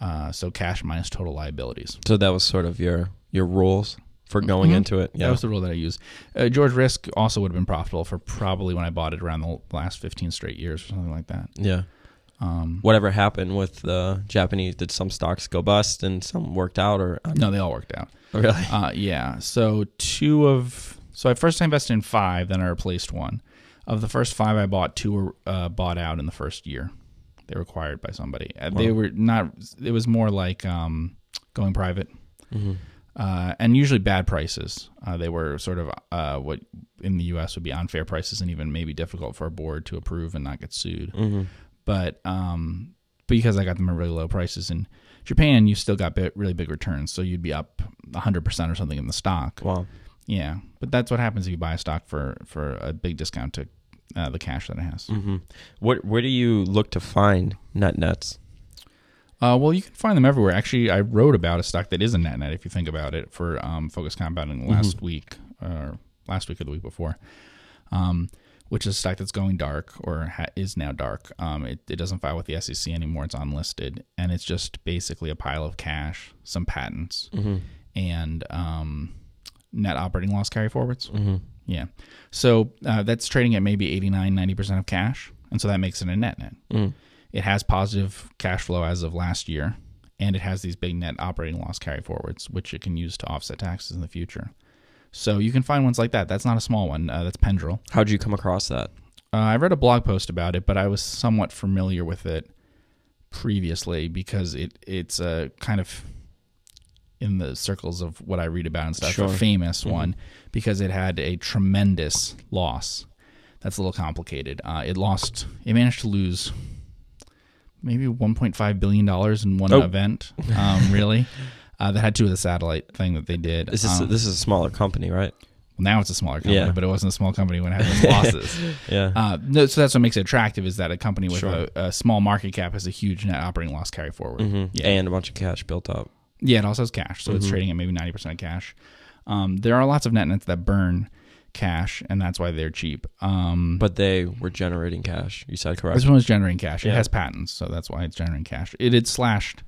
Uh, 0.00 0.30
so 0.32 0.50
cash 0.50 0.84
minus 0.84 1.08
total 1.08 1.32
liabilities. 1.34 1.98
So 2.06 2.16
that 2.16 2.28
was 2.28 2.42
sort 2.44 2.64
of 2.66 2.78
your 2.78 3.08
your 3.30 3.46
rules 3.46 3.96
for 4.28 4.40
going 4.40 4.70
Mhm. 4.72 4.76
into 4.76 4.98
it. 4.98 5.10
Yeah. 5.14 5.26
That 5.26 5.30
was 5.32 5.40
the 5.40 5.48
rule 5.48 5.60
that 5.62 5.70
I 5.70 5.74
used. 5.74 6.00
Uh, 6.34 6.48
George 6.48 6.72
Risk 6.72 7.08
also 7.16 7.40
would 7.40 7.50
have 7.52 7.54
been 7.56 7.64
profitable 7.66 8.04
for 8.04 8.18
probably 8.18 8.74
when 8.74 8.84
I 8.84 8.90
bought 8.90 9.14
it 9.14 9.22
around 9.22 9.40
the 9.42 9.58
last 9.72 9.98
15 10.00 10.30
straight 10.30 10.58
years 10.58 10.82
or 10.84 10.88
something 10.88 11.10
like 11.10 11.28
that. 11.28 11.48
yeah. 11.54 11.82
Um, 12.40 12.80
Whatever 12.82 13.12
happened 13.12 13.56
with 13.56 13.80
the 13.80 14.22
Japanese? 14.28 14.74
Did 14.74 14.90
some 14.90 15.08
stocks 15.10 15.46
go 15.46 15.62
bust 15.62 16.02
and 16.02 16.22
some 16.22 16.54
worked 16.54 16.78
out, 16.78 17.00
or 17.00 17.18
no, 17.34 17.50
they 17.50 17.58
all 17.58 17.70
worked 17.72 17.94
out. 17.96 18.08
really? 18.32 18.52
Uh, 18.70 18.90
yeah. 18.94 19.38
So 19.38 19.84
two 19.96 20.46
of 20.46 21.00
so 21.12 21.30
I 21.30 21.34
first 21.34 21.62
invested 21.62 21.94
in 21.94 22.02
five, 22.02 22.48
then 22.48 22.60
I 22.60 22.66
replaced 22.68 23.10
one. 23.12 23.40
Of 23.86 24.02
the 24.02 24.08
first 24.08 24.34
five 24.34 24.56
I 24.58 24.66
bought, 24.66 24.96
two 24.96 25.12
were 25.12 25.34
uh, 25.46 25.70
bought 25.70 25.96
out 25.96 26.18
in 26.18 26.26
the 26.26 26.32
first 26.32 26.66
year. 26.66 26.90
They 27.48 27.54
were 27.56 27.62
acquired 27.62 28.00
by 28.00 28.10
somebody. 28.12 28.50
Uh, 28.58 28.70
They 28.70 28.90
were 28.92 29.10
not. 29.10 29.52
It 29.82 29.92
was 29.92 30.06
more 30.06 30.30
like 30.30 30.64
um, 30.66 31.16
going 31.54 31.72
private. 31.72 32.08
hmm 32.52 32.72
uh, 33.18 33.54
and 33.58 33.74
usually 33.74 33.98
bad 33.98 34.26
prices. 34.26 34.90
Uh, 35.06 35.16
they 35.16 35.30
were 35.30 35.56
sort 35.56 35.78
of 35.78 35.90
uh, 36.12 36.36
what 36.38 36.60
in 37.00 37.16
the 37.16 37.24
U.S. 37.24 37.54
would 37.56 37.62
be 37.62 37.72
unfair 37.72 38.04
prices, 38.04 38.42
and 38.42 38.50
even 38.50 38.72
maybe 38.72 38.92
difficult 38.92 39.34
for 39.34 39.46
a 39.46 39.50
board 39.50 39.86
to 39.86 39.96
approve 39.96 40.34
and 40.34 40.44
not 40.44 40.60
get 40.60 40.74
sued. 40.74 41.12
hmm 41.14 41.44
But 41.86 42.20
um, 42.26 42.94
because 43.26 43.56
I 43.56 43.64
got 43.64 43.76
them 43.78 43.88
at 43.88 43.94
really 43.94 44.10
low 44.10 44.28
prices 44.28 44.70
in 44.70 44.86
Japan, 45.24 45.66
you 45.66 45.74
still 45.74 45.96
got 45.96 46.14
bi- 46.14 46.30
really 46.34 46.52
big 46.52 46.70
returns, 46.70 47.10
so 47.10 47.22
you'd 47.22 47.40
be 47.40 47.54
up 47.54 47.80
100 48.10 48.44
percent 48.44 48.70
or 48.70 48.74
something 48.74 48.98
in 48.98 49.06
the 49.06 49.14
stock. 49.14 49.60
Wow. 49.64 49.86
Yeah, 50.26 50.56
but 50.78 50.90
that's 50.92 51.10
what 51.10 51.18
happens 51.18 51.46
if 51.46 51.52
you 51.52 51.56
buy 51.56 51.72
a 51.72 51.78
stock 51.78 52.06
for 52.08 52.36
for 52.44 52.76
a 52.82 52.92
big 52.92 53.16
discount 53.16 53.54
to 53.54 53.66
uh, 54.14 54.28
the 54.30 54.38
cash 54.38 54.68
that 54.68 54.78
it 54.78 54.82
has. 54.82 55.06
hmm 55.08 55.36
What 55.80 56.04
where 56.04 56.22
do 56.22 56.28
you 56.28 56.64
look 56.64 56.90
to 56.92 57.00
find 57.00 57.56
net 57.74 57.98
nets? 57.98 58.38
Uh, 59.40 59.56
well, 59.60 59.72
you 59.72 59.82
can 59.82 59.92
find 59.92 60.16
them 60.16 60.24
everywhere. 60.24 60.52
Actually, 60.54 60.90
I 60.90 61.00
wrote 61.00 61.34
about 61.34 61.60
a 61.60 61.62
stock 61.62 61.90
that 61.90 62.00
is 62.02 62.14
a 62.14 62.18
net 62.18 62.38
net. 62.38 62.52
If 62.52 62.64
you 62.64 62.70
think 62.70 62.88
about 62.88 63.14
it, 63.14 63.30
for 63.32 63.62
um, 63.64 63.90
Focused 63.90 64.16
Compounding 64.18 64.66
last 64.68 65.02
week 65.02 65.36
or 65.60 65.98
last 66.26 66.48
week 66.48 66.58
or 66.60 66.64
the 66.64 66.70
week 66.70 66.80
before, 66.82 67.18
um, 67.92 68.28
which 68.70 68.86
is 68.86 68.96
a 68.96 68.98
stock 68.98 69.18
that's 69.18 69.32
going 69.32 69.58
dark 69.58 69.92
or 70.00 70.24
ha- 70.26 70.46
is 70.56 70.76
now 70.76 70.90
dark. 70.92 71.32
Um, 71.38 71.66
it, 71.66 71.80
it 71.90 71.96
doesn't 71.96 72.20
file 72.20 72.34
with 72.36 72.46
the 72.46 72.58
SEC 72.62 72.92
anymore. 72.94 73.24
It's 73.24 73.34
unlisted, 73.34 74.04
and 74.16 74.32
it's 74.32 74.42
just 74.44 74.82
basically 74.84 75.28
a 75.28 75.36
pile 75.36 75.64
of 75.64 75.76
cash, 75.76 76.32
some 76.42 76.64
patents, 76.64 77.28
Mm-hmm. 77.34 77.56
and 77.94 78.42
um, 78.48 79.14
net 79.70 79.98
operating 79.98 80.34
loss 80.34 80.48
carry 80.48 80.70
forwards. 80.70 81.10
Mm-hmm. 81.10 81.36
Yeah. 81.66 81.86
So 82.30 82.72
uh, 82.84 83.02
that's 83.02 83.26
trading 83.28 83.54
at 83.54 83.62
maybe 83.62 83.92
89, 83.92 84.34
90% 84.34 84.78
of 84.78 84.86
cash. 84.86 85.32
And 85.50 85.60
so 85.60 85.68
that 85.68 85.78
makes 85.78 86.02
it 86.02 86.08
a 86.08 86.16
net 86.16 86.38
net. 86.38 86.54
Mm. 86.70 86.92
It 87.32 87.42
has 87.44 87.62
positive 87.62 88.30
cash 88.38 88.62
flow 88.62 88.84
as 88.84 89.02
of 89.02 89.14
last 89.14 89.48
year, 89.48 89.76
and 90.18 90.34
it 90.34 90.42
has 90.42 90.62
these 90.62 90.76
big 90.76 90.96
net 90.96 91.14
operating 91.18 91.60
loss 91.60 91.78
carry 91.78 92.00
forwards, 92.00 92.48
which 92.48 92.72
it 92.72 92.80
can 92.80 92.96
use 92.96 93.16
to 93.18 93.26
offset 93.26 93.58
taxes 93.58 93.94
in 93.94 94.00
the 94.00 94.08
future. 94.08 94.50
So 95.12 95.38
you 95.38 95.52
can 95.52 95.62
find 95.62 95.84
ones 95.84 95.98
like 95.98 96.12
that. 96.12 96.28
That's 96.28 96.44
not 96.44 96.56
a 96.56 96.60
small 96.60 96.88
one. 96.88 97.08
Uh, 97.10 97.24
that's 97.24 97.36
Pendrell. 97.36 97.80
How'd 97.90 98.10
you 98.10 98.18
come 98.18 98.34
across 98.34 98.68
that? 98.68 98.90
Uh, 99.32 99.38
I 99.38 99.56
read 99.56 99.72
a 99.72 99.76
blog 99.76 100.04
post 100.04 100.30
about 100.30 100.56
it, 100.56 100.66
but 100.66 100.76
I 100.76 100.86
was 100.88 101.02
somewhat 101.02 101.52
familiar 101.52 102.04
with 102.04 102.26
it 102.26 102.50
previously 103.30 104.08
because 104.08 104.54
it 104.54 104.78
it's 104.86 105.20
a 105.20 105.50
kind 105.60 105.80
of 105.80 106.02
in 107.20 107.38
the 107.38 107.56
circles 107.56 108.02
of 108.02 108.18
what 108.20 108.38
I 108.40 108.44
read 108.44 108.66
about 108.66 108.86
and 108.86 108.96
stuff, 108.96 109.12
Sure. 109.12 109.24
a 109.26 109.28
famous 109.28 109.84
Mhm. 109.84 109.90
one 109.90 110.16
because 110.52 110.80
it 110.80 110.90
had 110.90 111.18
a 111.18 111.36
tremendous 111.36 112.36
loss. 112.50 113.06
That's 113.60 113.78
a 113.78 113.80
little 113.82 113.92
complicated. 113.92 114.60
Uh, 114.64 114.82
it 114.86 114.96
lost. 114.96 115.46
It 115.64 115.72
managed 115.74 116.00
to 116.00 116.08
lose 116.08 116.52
maybe 117.82 118.06
1.5 118.06 118.80
billion 118.80 119.04
dollars 119.06 119.44
in 119.44 119.58
one 119.58 119.72
Oh. 119.72 119.80
event. 119.82 120.32
Um, 120.56 120.80
really, 120.92 121.26
uh, 121.78 121.92
that 121.92 122.00
had 122.00 122.14
to 122.16 122.20
do 122.20 122.24
with 122.24 122.32
the 122.32 122.36
satellite 122.36 122.94
thing 122.94 123.14
that 123.14 123.26
they 123.26 123.36
did. 123.36 123.68
This 123.68 123.84
is 123.84 124.00
Um, 124.00 124.08
this 124.08 124.24
is 124.26 124.34
a 124.34 124.38
smaller 124.38 124.70
company, 124.70 125.10
right? 125.10 125.32
now 125.78 126.00
it's 126.00 126.08
a 126.08 126.14
smaller 126.14 126.38
company, 126.40 126.54
Yeah. 126.56 126.72
but 126.72 126.82
it 126.82 126.86
wasn't 126.86 127.10
a 127.10 127.12
small 127.12 127.34
company 127.34 127.60
when 127.60 127.70
it 127.74 127.82
had 127.82 127.84
those 127.84 128.34
losses. 128.44 128.58
Yeah. 128.90 129.12
Uh, 129.14 129.36
no, 129.46 129.66
so 129.66 129.82
that's 129.82 129.92
what 129.92 130.00
makes 130.00 130.16
it 130.16 130.20
attractive 130.20 130.64
is 130.64 130.78
that 130.78 130.90
a 130.90 130.96
company 130.96 131.28
with 131.28 131.40
Sure. 131.40 131.66
a, 131.76 131.80
a 131.88 131.92
small 131.92 132.22
market 132.22 132.54
cap 132.54 132.72
has 132.72 132.86
a 132.86 132.90
huge 132.90 133.26
net 133.26 133.36
operating 133.42 133.74
loss 133.74 133.90
carry 133.90 134.10
forward. 134.10 134.40
hmm 134.40 134.64
yeah. 134.72 134.86
And 134.86 135.06
a 135.06 135.10
bunch 135.10 135.28
of 135.28 135.34
cash 135.34 135.64
built 135.64 135.90
up. 135.90 136.10
Yeah, 136.40 136.58
it 136.60 136.64
also 136.64 136.82
has 136.82 136.90
cash, 136.90 137.24
so 137.24 137.32
it's 137.34 137.46
Mhm. 137.46 137.50
trading 137.50 137.70
at 137.70 137.76
maybe 137.76 137.92
ninety 137.92 138.12
percent 138.12 138.32
of 138.34 138.38
cash. 138.38 138.74
Um, 139.26 139.56
there 139.58 139.74
are 139.74 139.84
lots 139.86 140.06
of 140.06 140.12
net 140.12 140.28
nets 140.28 140.44
that 140.46 140.64
burn 140.64 141.08
cash, 141.52 142.02
and 142.10 142.20
that's 142.20 142.38
why 142.38 142.50
they're 142.50 142.70
cheap. 142.70 143.06
Um, 143.22 143.78
But 143.78 143.96
they 143.96 144.26
were 144.26 144.50
generating 144.50 145.02
cash. 145.02 145.44
You 145.48 145.56
said 145.56 145.78
correct. 145.78 145.96
this 145.96 146.04
one 146.04 146.14
was 146.14 146.26
generating 146.26 146.58
cash. 146.58 146.84
It 146.84 146.90
has 146.92 147.08
patents, 147.08 147.50
so 147.52 147.66
that's 147.66 147.88
why 147.88 148.04
it's 148.04 148.14
generating 148.16 148.44
cash. 148.44 148.74
It 148.78 148.92
had 148.92 149.06
slashed 149.06 149.62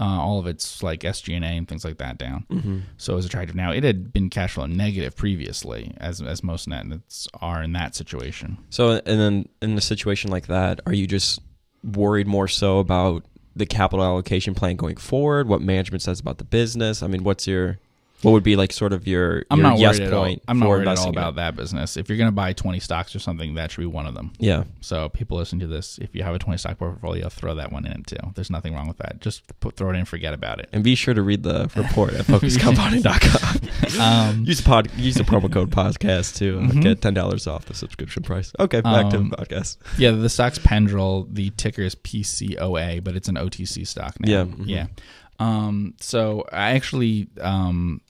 uh, 0.00 0.04
all 0.04 0.38
of 0.38 0.46
its 0.46 0.82
like 0.82 1.00
SG&A 1.04 1.44
and 1.44 1.68
things 1.68 1.84
like 1.84 1.98
that 1.98 2.16
down. 2.16 2.46
Mm-hmm. 2.50 2.78
So 2.96 3.12
it 3.12 3.16
was 3.16 3.26
attractive. 3.26 3.54
Now 3.54 3.72
it 3.72 3.84
had 3.84 4.10
been 4.10 4.30
cash 4.30 4.54
flow 4.54 4.64
negative 4.64 5.14
previously, 5.16 5.92
as 5.98 6.22
as 6.22 6.42
most 6.42 6.66
net 6.66 6.86
nets 6.86 7.28
are 7.42 7.62
in 7.62 7.72
that 7.72 7.94
situation. 7.94 8.56
So, 8.70 8.92
and 9.04 9.20
then 9.20 9.48
in 9.60 9.76
a 9.76 9.82
situation 9.82 10.30
like 10.30 10.46
that, 10.46 10.80
are 10.86 10.94
you 10.94 11.06
just 11.06 11.40
worried 11.84 12.26
more 12.26 12.48
so 12.48 12.78
about 12.78 13.24
the 13.54 13.66
capital 13.66 14.04
allocation 14.04 14.54
plan 14.54 14.76
going 14.76 14.96
forward? 14.96 15.48
What 15.48 15.60
management 15.60 16.02
says 16.02 16.20
about 16.20 16.38
the 16.38 16.44
business? 16.44 17.02
I 17.02 17.06
mean, 17.06 17.24
what's 17.24 17.46
your 17.46 17.78
what 18.22 18.32
would 18.32 18.42
be 18.42 18.56
like 18.56 18.72
sort 18.72 18.92
of 18.92 19.06
your, 19.06 19.44
I'm 19.50 19.58
your 19.60 19.68
not 19.70 19.78
yes 19.78 19.98
worried 19.98 20.06
at 20.08 20.14
all. 20.14 20.24
point? 20.24 20.42
I'm 20.48 20.58
not 20.58 20.64
for 20.66 20.68
worried 20.70 20.82
at 20.82 20.86
all 20.88 20.92
investing 20.92 21.12
in 21.12 21.18
it? 21.18 21.20
about 21.22 21.34
that 21.36 21.56
business. 21.56 21.96
If 21.96 22.08
you're 22.08 22.18
going 22.18 22.28
to 22.28 22.32
buy 22.34 22.52
20 22.52 22.80
stocks 22.80 23.14
or 23.14 23.18
something, 23.18 23.54
that 23.54 23.70
should 23.70 23.80
be 23.80 23.86
one 23.86 24.06
of 24.06 24.14
them. 24.14 24.32
Yeah. 24.38 24.64
So 24.80 25.08
people 25.08 25.38
listen 25.38 25.58
to 25.60 25.66
this. 25.66 25.98
If 25.98 26.14
you 26.14 26.22
have 26.22 26.34
a 26.34 26.38
20 26.38 26.56
stock 26.58 26.78
portfolio, 26.78 27.28
throw 27.28 27.54
that 27.56 27.72
one 27.72 27.84
in 27.86 28.02
too. 28.04 28.16
There's 28.34 28.50
nothing 28.50 28.74
wrong 28.74 28.88
with 28.88 28.98
that. 28.98 29.20
Just 29.20 29.42
put, 29.60 29.76
throw 29.76 29.88
it 29.88 29.94
in 29.94 29.98
and 30.00 30.08
forget 30.08 30.34
about 30.34 30.58
it. 30.60 30.68
And 30.72 30.82
be 30.84 30.94
sure 30.94 31.14
to 31.14 31.22
read 31.22 31.42
the 31.42 31.70
report 31.76 32.14
at 32.14 32.24
focusedcompounding.com. 32.26 33.60
Um, 34.00 34.44
use 34.44 34.58
the 34.58 34.62
pod, 34.64 34.90
use 34.96 35.16
the 35.16 35.22
promo 35.24 35.52
code 35.52 35.70
podcast 35.70 36.36
to 36.36 36.60
uh, 36.60 36.66
get 36.80 37.02
ten 37.02 37.12
dollars 37.14 37.46
off 37.46 37.66
the 37.66 37.74
subscription 37.74 38.22
price. 38.22 38.52
Okay, 38.58 38.80
back 38.80 39.10
to 39.10 39.16
Um, 39.18 39.28
the 39.28 39.36
podcast. 39.36 39.76
yeah, 39.98 40.12
the 40.12 40.28
stock's 40.30 40.58
Pendrell. 40.58 41.26
The 41.30 41.50
ticker 41.50 41.82
is 41.82 41.94
PCOA, 41.96 43.04
but 43.04 43.16
it's 43.16 43.28
an 43.28 43.34
OTC 43.36 43.86
stock 43.86 44.18
now. 44.20 44.30
Yeah, 44.30 44.44
mhm. 44.44 44.64
Yeah. 44.66 44.86
Um, 45.38 45.94
so 46.00 46.44
I 46.52 46.70
actually 46.70 47.28
um, 47.40 48.00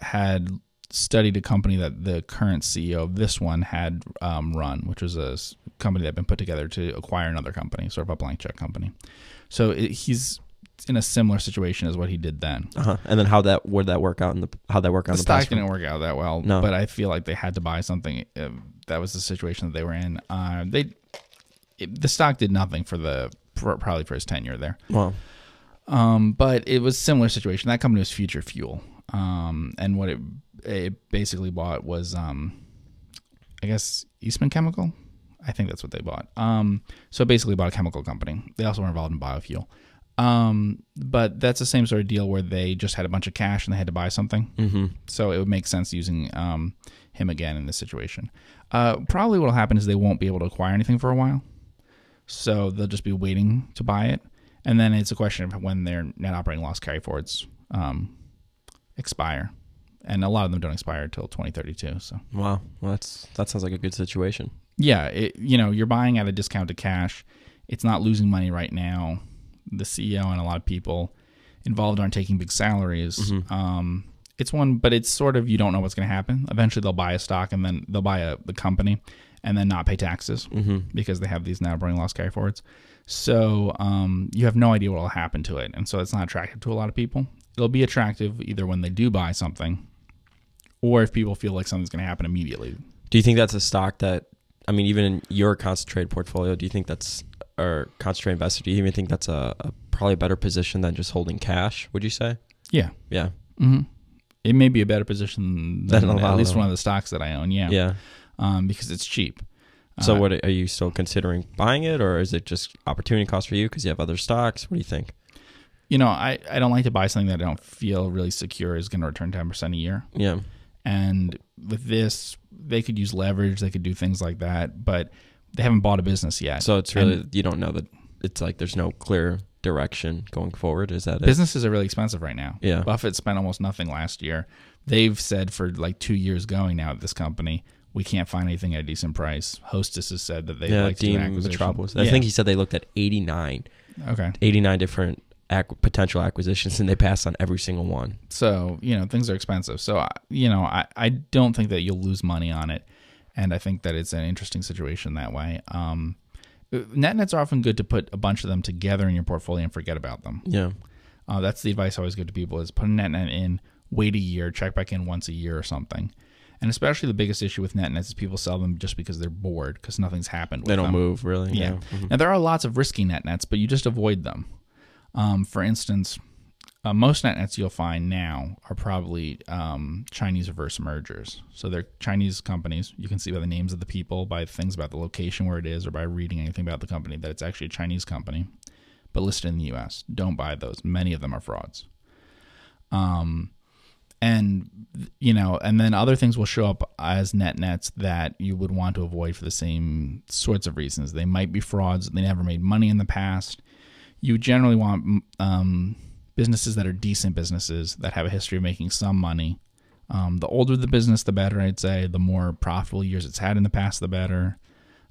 had 0.00 0.48
studied 0.90 1.36
a 1.36 1.40
company 1.40 1.76
that 1.76 2.04
the 2.04 2.22
current 2.22 2.62
CEO 2.62 2.98
of 3.02 3.16
this 3.16 3.40
one 3.40 3.62
had 3.62 4.02
um, 4.22 4.54
run, 4.54 4.80
which 4.86 5.02
was 5.02 5.16
a 5.16 5.36
company 5.78 6.02
that 6.02 6.08
had 6.08 6.14
been 6.14 6.24
put 6.24 6.38
together 6.38 6.66
to 6.68 6.96
acquire 6.96 7.28
another 7.28 7.52
company, 7.52 7.88
sort 7.90 8.06
of 8.06 8.10
a 8.10 8.16
blank 8.16 8.38
check 8.40 8.56
company. 8.56 8.92
So 9.48 9.70
it, 9.70 9.90
he's 9.90 10.40
in 10.88 10.96
a 10.96 11.02
similar 11.02 11.38
situation 11.40 11.88
as 11.88 11.96
what 11.96 12.08
he 12.08 12.16
did 12.16 12.40
then. 12.40 12.68
Uh-huh. 12.76 12.96
And 13.04 13.18
then 13.18 13.26
how 13.26 13.42
that 13.42 13.68
would 13.68 13.86
that 13.86 14.00
work 14.00 14.22
out 14.22 14.34
in 14.34 14.40
the 14.40 14.48
how 14.70 14.80
that 14.80 14.92
work 14.92 15.08
out 15.08 15.12
The 15.12 15.16
the 15.18 15.22
stock 15.22 15.38
past? 15.40 15.50
didn't 15.50 15.66
work 15.66 15.82
out 15.84 15.98
that 15.98 16.16
well, 16.16 16.40
No. 16.40 16.60
but 16.62 16.72
I 16.72 16.86
feel 16.86 17.08
like 17.08 17.24
they 17.24 17.34
had 17.34 17.54
to 17.56 17.60
buy 17.60 17.80
something. 17.82 18.24
Uh, 18.36 18.48
that 18.86 18.98
was 18.98 19.12
the 19.12 19.20
situation 19.20 19.68
that 19.68 19.76
they 19.78 19.84
were 19.84 19.92
in. 19.92 20.20
Uh, 20.30 20.64
they 20.66 20.92
it, 21.78 22.00
the 22.00 22.08
stock 22.08 22.38
did 22.38 22.50
nothing 22.50 22.84
for 22.84 22.96
the 22.96 23.30
for, 23.56 23.76
probably 23.76 24.04
for 24.04 24.14
his 24.14 24.24
tenure 24.24 24.56
there. 24.56 24.78
Well, 24.88 25.14
Um, 25.88 26.32
but 26.32 26.66
it 26.68 26.80
was 26.80 26.96
similar 26.96 27.28
situation. 27.28 27.68
That 27.68 27.80
company 27.80 27.98
was 28.00 28.10
FutureFuel, 28.10 28.80
um, 29.12 29.72
and 29.78 29.96
what 29.96 30.08
it 30.08 30.18
it 30.64 31.08
basically 31.10 31.50
bought 31.50 31.84
was, 31.84 32.14
um, 32.14 32.52
I 33.62 33.66
guess 33.66 34.04
Eastman 34.20 34.50
Chemical. 34.50 34.92
I 35.46 35.52
think 35.52 35.68
that's 35.68 35.82
what 35.82 35.92
they 35.92 36.00
bought. 36.00 36.28
Um, 36.36 36.82
so 37.10 37.22
it 37.22 37.28
basically 37.28 37.54
bought 37.54 37.68
a 37.68 37.76
chemical 37.76 38.02
company. 38.02 38.42
They 38.56 38.64
also 38.64 38.82
were 38.82 38.88
involved 38.88 39.12
in 39.12 39.20
biofuel. 39.20 39.66
Um, 40.18 40.82
but 40.96 41.38
that's 41.38 41.60
the 41.60 41.66
same 41.66 41.86
sort 41.86 42.00
of 42.00 42.08
deal 42.08 42.28
where 42.28 42.42
they 42.42 42.74
just 42.74 42.96
had 42.96 43.06
a 43.06 43.08
bunch 43.08 43.28
of 43.28 43.34
cash 43.34 43.66
and 43.66 43.72
they 43.72 43.78
had 43.78 43.86
to 43.86 43.92
buy 43.92 44.08
something. 44.08 44.50
mm-hmm. 44.58 44.86
So 45.06 45.30
it 45.30 45.38
would 45.38 45.48
make 45.48 45.66
sense 45.68 45.92
using 45.92 46.28
um, 46.32 46.74
him 47.12 47.30
again 47.30 47.56
in 47.56 47.66
this 47.66 47.76
situation. 47.76 48.30
Uh, 48.72 48.96
probably 49.08 49.38
what 49.38 49.46
will 49.46 49.52
happen 49.52 49.76
is 49.76 49.86
they 49.86 49.94
won't 49.94 50.18
be 50.18 50.26
able 50.26 50.40
to 50.40 50.46
acquire 50.46 50.74
anything 50.74 50.98
for 50.98 51.10
a 51.10 51.14
while. 51.14 51.42
So 52.26 52.70
they'll 52.70 52.88
just 52.88 53.04
be 53.04 53.12
waiting 53.12 53.68
to 53.74 53.84
buy 53.84 54.06
it. 54.06 54.20
And 54.64 54.78
then 54.78 54.92
it's 54.92 55.12
a 55.12 55.16
question 55.16 55.44
of 55.44 55.62
when 55.62 55.84
their 55.84 56.04
net 56.16 56.34
operating 56.34 56.64
loss 56.64 56.80
carryforwards 56.80 57.46
um, 57.70 58.17
expire. 58.98 59.50
And 60.04 60.24
a 60.24 60.28
lot 60.28 60.44
of 60.46 60.50
them 60.52 60.60
don't 60.60 60.72
expire 60.72 61.02
until 61.02 61.28
2032. 61.28 61.98
So 62.00 62.20
wow, 62.32 62.60
well, 62.80 62.92
that's 62.92 63.26
that 63.34 63.48
sounds 63.48 63.62
like 63.64 63.72
a 63.72 63.78
good 63.78 63.94
situation. 63.94 64.50
yeah, 64.78 65.06
it, 65.06 65.36
you 65.38 65.56
know, 65.58 65.70
you're 65.70 65.86
buying 65.86 66.18
at 66.18 66.26
a 66.28 66.32
discount 66.32 66.68
to 66.68 66.74
cash. 66.74 67.24
It's 67.68 67.84
not 67.84 68.00
losing 68.02 68.30
money 68.30 68.50
right 68.50 68.72
now. 68.72 69.20
The 69.70 69.84
CEO 69.84 70.24
and 70.26 70.40
a 70.40 70.44
lot 70.44 70.56
of 70.56 70.64
people 70.64 71.12
involved 71.66 72.00
aren't 72.00 72.14
taking 72.14 72.38
big 72.38 72.50
salaries. 72.52 73.18
Mhm. 73.30 73.50
Um, 73.50 74.04
it's 74.38 74.52
one, 74.52 74.76
but 74.76 74.92
it's 74.94 75.10
sort 75.10 75.36
of 75.36 75.48
you 75.48 75.58
don't 75.58 75.72
know 75.72 75.80
what's 75.80 75.94
going 75.94 76.08
to 76.08 76.14
happen. 76.14 76.46
Eventually, 76.50 76.80
they'll 76.80 76.92
buy 76.94 77.12
a 77.12 77.18
stock 77.18 77.52
and 77.52 77.64
then 77.64 77.84
they'll 77.88 78.00
buy 78.00 78.20
a 78.20 78.36
the 78.46 78.54
company 78.54 79.02
and 79.44 79.58
then 79.58 79.68
not 79.68 79.84
pay 79.84 79.96
taxes 79.96 80.48
Mm-hmm. 80.50 80.78
because 80.94 81.20
they 81.20 81.26
have 81.28 81.44
these 81.44 81.60
net 81.60 81.74
operating 81.74 81.98
loss 82.00 82.12
carryforwards. 82.14 82.62
So 83.06 83.74
um, 83.78 84.30
you 84.34 84.44
have 84.46 84.56
no 84.56 84.72
idea 84.72 84.90
what 84.92 85.00
will 85.00 85.08
happen 85.08 85.42
to 85.44 85.58
it, 85.58 85.72
and 85.74 85.88
so 85.88 85.98
it's 86.00 86.12
not 86.12 86.22
attractive 86.24 86.60
to 86.60 86.72
a 86.72 86.74
lot 86.74 86.88
of 86.88 86.94
people. 86.94 87.26
It'll 87.58 87.68
be 87.68 87.82
attractive 87.82 88.40
either 88.40 88.66
when 88.66 88.80
they 88.82 88.90
do 88.90 89.10
buy 89.10 89.32
something, 89.32 89.86
or 90.80 91.02
if 91.02 91.12
people 91.12 91.34
feel 91.34 91.52
like 91.52 91.66
something's 91.66 91.90
going 91.90 92.02
to 92.02 92.06
happen 92.06 92.24
immediately. 92.24 92.76
Do 93.10 93.18
you 93.18 93.22
think 93.22 93.36
that's 93.36 93.54
a 93.54 93.60
stock 93.60 93.98
that 93.98 94.26
I 94.68 94.72
mean, 94.72 94.86
even 94.86 95.04
in 95.04 95.22
your 95.30 95.56
concentrated 95.56 96.10
portfolio, 96.10 96.54
do 96.54 96.66
you 96.66 96.70
think 96.70 96.86
that's 96.86 97.24
or 97.58 97.88
concentrated 97.98 98.36
investor? 98.36 98.62
Do 98.62 98.70
you 98.70 98.76
even 98.76 98.92
think 98.92 99.08
that's 99.08 99.26
a, 99.28 99.56
a 99.60 99.72
probably 99.90 100.14
a 100.14 100.18
better 100.18 100.36
position 100.36 100.82
than 100.82 100.94
just 100.94 101.12
holding 101.12 101.38
cash? 101.38 101.88
Would 101.92 102.04
you 102.04 102.10
say? 102.10 102.36
Yeah. 102.70 102.90
Yeah. 103.10 103.30
Mm-hmm. 103.60 103.80
It 104.44 104.54
may 104.54 104.68
be 104.68 104.80
a 104.80 104.86
better 104.86 105.04
position 105.04 105.86
than, 105.86 106.00
Than 106.02 106.10
a 106.10 106.16
lot 106.16 106.32
at 106.32 106.36
least 106.36 106.54
one 106.54 106.64
of 106.66 106.70
the 106.70 106.76
stocks 106.76 107.10
that 107.10 107.22
I 107.22 107.34
own. 107.34 107.50
Yeah, 107.50 107.70
Yeah. 107.70 107.94
Um, 108.38 108.68
because 108.68 108.90
it's 108.90 109.04
cheap. 109.04 109.42
So, 110.00 110.14
Uh, 110.14 110.20
what 110.20 110.44
are 110.44 110.50
you 110.50 110.68
still 110.68 110.92
considering 110.92 111.46
buying 111.56 111.82
it, 111.82 112.00
or 112.00 112.20
is 112.20 112.32
it 112.32 112.46
just 112.46 112.76
opportunity 112.86 113.26
cost 113.26 113.48
for 113.48 113.56
you 113.56 113.68
because 113.68 113.84
you 113.84 113.88
have 113.88 113.98
other 113.98 114.16
stocks? 114.16 114.70
What 114.70 114.76
do 114.76 114.78
you 114.78 114.84
think? 114.84 115.10
You 115.88 115.98
know, 115.98 116.06
I, 116.08 116.38
I 116.50 116.58
don't 116.58 116.70
like 116.70 116.84
to 116.84 116.90
buy 116.90 117.06
something 117.06 117.28
that 117.28 117.40
I 117.40 117.44
don't 117.44 117.62
feel 117.62 118.10
really 118.10 118.30
secure 118.30 118.76
is 118.76 118.88
going 118.88 119.00
to 119.00 119.06
return 119.06 119.32
ten 119.32 119.48
percent 119.48 119.74
a 119.74 119.76
year. 119.78 120.04
Yeah. 120.14 120.40
And 120.84 121.38
with 121.68 121.84
this, 121.86 122.36
they 122.50 122.82
could 122.82 122.98
use 122.98 123.12
leverage. 123.14 123.60
They 123.60 123.70
could 123.70 123.82
do 123.82 123.94
things 123.94 124.20
like 124.22 124.38
that, 124.38 124.84
but 124.84 125.10
they 125.56 125.62
haven't 125.62 125.80
bought 125.80 125.98
a 125.98 126.02
business 126.02 126.40
yet. 126.40 126.62
So 126.62 126.78
it's 126.78 126.94
really 126.94 127.14
And 127.14 127.34
you 127.34 127.42
don't 127.42 127.58
know 127.58 127.72
that 127.72 127.86
it's 128.22 128.40
like 128.40 128.58
there's 128.58 128.76
no 128.76 128.90
clear 128.92 129.38
direction 129.62 130.24
going 130.30 130.50
forward. 130.52 130.92
Is 130.92 131.04
that 131.04 131.16
it? 131.16 131.22
businesses 131.22 131.64
are 131.64 131.70
really 131.70 131.84
expensive 131.84 132.22
right 132.22 132.36
now. 132.36 132.58
Yeah. 132.60 132.82
Buffett 132.82 133.16
spent 133.16 133.38
almost 133.38 133.60
nothing 133.60 133.88
last 133.88 134.22
year. 134.22 134.46
They've 134.86 135.18
said 135.20 135.52
for 135.52 135.70
like 135.70 135.98
two 135.98 136.14
years 136.14 136.46
going 136.46 136.76
now 136.76 136.90
at 136.90 137.00
this 137.00 137.12
company, 137.12 137.64
we 137.92 138.04
can't 138.04 138.28
find 138.28 138.44
anything 138.46 138.74
at 138.74 138.80
a 138.80 138.84
decent 138.84 139.14
price. 139.14 139.58
Hostess 139.64 140.10
has 140.10 140.22
said 140.22 140.46
that 140.46 140.60
they 140.60 140.68
yeah, 140.68 140.84
like 140.84 140.96
to 140.98 141.06
do 141.06 141.16
an 141.16 141.32
Dean. 141.34 141.42
Metropolis. 141.42 141.96
I 141.96 142.02
Yeah. 142.02 142.10
think 142.10 142.24
he 142.24 142.30
said 142.30 142.46
they 142.46 142.54
looked 142.56 142.74
at 142.74 142.86
89, 142.96 143.64
okay. 144.08 144.32
89 144.40 144.78
different 144.78 145.22
ac- 145.50 145.76
potential 145.82 146.20
acquisitions, 146.22 146.80
and 146.80 146.88
they 146.88 146.94
passed 146.96 147.26
on 147.26 147.34
every 147.40 147.58
single 147.58 147.84
one. 147.84 148.18
So 148.28 148.78
you 148.82 148.96
know 148.98 149.06
things 149.06 149.28
are 149.30 149.34
expensive. 149.34 149.80
So 149.80 150.06
you 150.28 150.48
know 150.48 150.62
I, 150.62 150.86
I 150.96 151.08
don't 151.10 151.54
think 151.54 151.68
that 151.70 151.80
you'll 151.82 152.00
lose 152.00 152.22
money 152.24 152.50
on 152.52 152.70
it, 152.70 152.84
and 153.36 153.52
I 153.54 153.58
think 153.58 153.82
that 153.82 153.94
it's 153.94 154.12
an 154.12 154.24
interesting 154.24 154.62
situation 154.62 155.14
that 155.14 155.32
way. 155.32 155.60
Um, 155.68 156.16
net 156.72 157.16
nets 157.16 157.32
are 157.34 157.40
often 157.40 157.62
good 157.62 157.76
to 157.78 157.84
put 157.84 158.08
a 158.12 158.16
bunch 158.16 158.44
of 158.44 158.50
them 158.50 158.62
together 158.62 159.08
in 159.08 159.14
your 159.14 159.24
portfolio 159.24 159.64
and 159.64 159.72
forget 159.72 159.96
about 159.96 160.22
them. 160.22 160.42
Yeah. 160.44 160.70
Uh, 161.26 161.40
that's 161.40 161.62
the 161.62 161.70
advice 161.70 161.98
I 161.98 162.02
always 162.02 162.14
give 162.14 162.26
to 162.26 162.32
people: 162.32 162.60
is 162.60 162.70
put 162.70 162.86
a 162.86 162.90
net 162.90 163.10
net 163.10 163.28
in, 163.28 163.60
wait 163.90 164.14
a 164.14 164.18
year, 164.18 164.50
check 164.50 164.74
back 164.74 164.92
in 164.92 165.06
once 165.06 165.28
a 165.28 165.32
year 165.32 165.56
or 165.58 165.62
something. 165.62 166.12
And 166.60 166.68
especially 166.70 167.06
the 167.06 167.14
biggest 167.14 167.40
issue 167.40 167.62
with 167.62 167.76
net 167.76 167.92
nets 167.92 168.08
is 168.08 168.14
people 168.14 168.36
sell 168.36 168.58
them 168.58 168.78
just 168.78 168.96
because 168.96 169.20
they're 169.20 169.30
bored 169.30 169.74
because 169.80 170.00
nothing's 170.00 170.26
happened. 170.26 170.62
With 170.62 170.68
They 170.70 170.74
don't 170.76 170.86
them. 170.86 170.92
move 171.00 171.24
really. 171.24 171.52
Yeah. 171.52 171.78
Mhm. 171.92 172.10
Now 172.10 172.16
there 172.16 172.30
are 172.30 172.38
lots 172.38 172.64
of 172.64 172.76
risky 172.76 173.04
net 173.04 173.24
nets, 173.24 173.44
but 173.44 173.60
you 173.60 173.68
just 173.68 173.86
avoid 173.86 174.24
them. 174.24 174.46
Um, 175.18 175.44
for 175.44 175.64
instance, 175.64 176.16
uh, 176.84 176.94
most 176.94 177.24
net 177.24 177.36
nets 177.36 177.58
you'll 177.58 177.70
find 177.70 178.08
now 178.08 178.56
are 178.70 178.76
probably 178.76 179.40
um, 179.48 180.04
Chinese 180.12 180.48
reverse 180.48 180.78
mergers. 180.78 181.42
So 181.52 181.68
they're 181.68 181.88
Chinese 181.98 182.40
companies. 182.40 182.94
You 182.96 183.08
can 183.08 183.18
see 183.18 183.32
by 183.32 183.40
the 183.40 183.46
names 183.46 183.72
of 183.72 183.80
the 183.80 183.86
people, 183.86 184.26
by 184.26 184.44
things 184.44 184.76
about 184.76 184.92
the 184.92 184.96
location 184.96 185.46
where 185.46 185.58
it 185.58 185.66
is, 185.66 185.88
or 185.88 185.90
by 185.90 186.02
reading 186.02 186.38
anything 186.38 186.64
about 186.64 186.78
the 186.78 186.86
company 186.86 187.16
that 187.16 187.32
it's 187.32 187.42
actually 187.42 187.66
a 187.66 187.70
Chinese 187.70 188.04
company, 188.04 188.46
but 189.12 189.24
listed 189.24 189.48
in 189.48 189.58
the 189.58 189.64
U.S. 189.66 190.04
Don't 190.14 190.36
buy 190.36 190.54
those. 190.54 190.84
Many 190.84 191.12
of 191.12 191.20
them 191.20 191.34
are 191.34 191.40
frauds. 191.40 191.88
Um, 192.92 193.50
and 194.22 194.70
you 195.18 195.34
know, 195.34 195.58
and 195.62 195.80
then 195.80 195.94
other 195.94 196.14
things 196.14 196.38
will 196.38 196.44
show 196.44 196.66
up 196.66 196.92
as 196.96 197.34
net 197.34 197.58
nets 197.58 197.90
that 197.96 198.34
you 198.38 198.54
would 198.54 198.70
want 198.70 198.94
to 198.94 199.02
avoid 199.02 199.34
for 199.34 199.44
the 199.44 199.50
same 199.50 200.22
sorts 200.28 200.68
of 200.68 200.76
reasons. 200.76 201.12
They 201.12 201.24
might 201.24 201.50
be 201.50 201.60
frauds. 201.60 202.08
They 202.08 202.22
never 202.22 202.44
made 202.44 202.62
money 202.62 202.88
in 202.88 202.98
the 202.98 203.04
past. 203.04 203.62
You 204.20 204.38
generally 204.38 204.76
want 204.76 205.24
um, 205.38 205.96
businesses 206.36 206.74
that 206.76 206.86
are 206.86 206.92
decent 206.92 207.34
businesses 207.34 207.96
that 207.96 208.12
have 208.14 208.26
a 208.26 208.30
history 208.30 208.56
of 208.56 208.62
making 208.62 208.90
some 208.90 209.16
money. 209.16 209.58
Um, 210.10 210.38
the 210.38 210.46
older 210.46 210.76
the 210.76 210.86
business, 210.86 211.22
the 211.22 211.32
better. 211.32 211.60
I'd 211.60 211.78
say 211.78 212.06
the 212.06 212.18
more 212.18 212.52
profitable 212.52 213.04
years 213.04 213.26
it's 213.26 213.38
had 213.38 213.56
in 213.56 213.62
the 213.62 213.70
past, 213.70 214.00
the 214.00 214.08
better. 214.08 214.58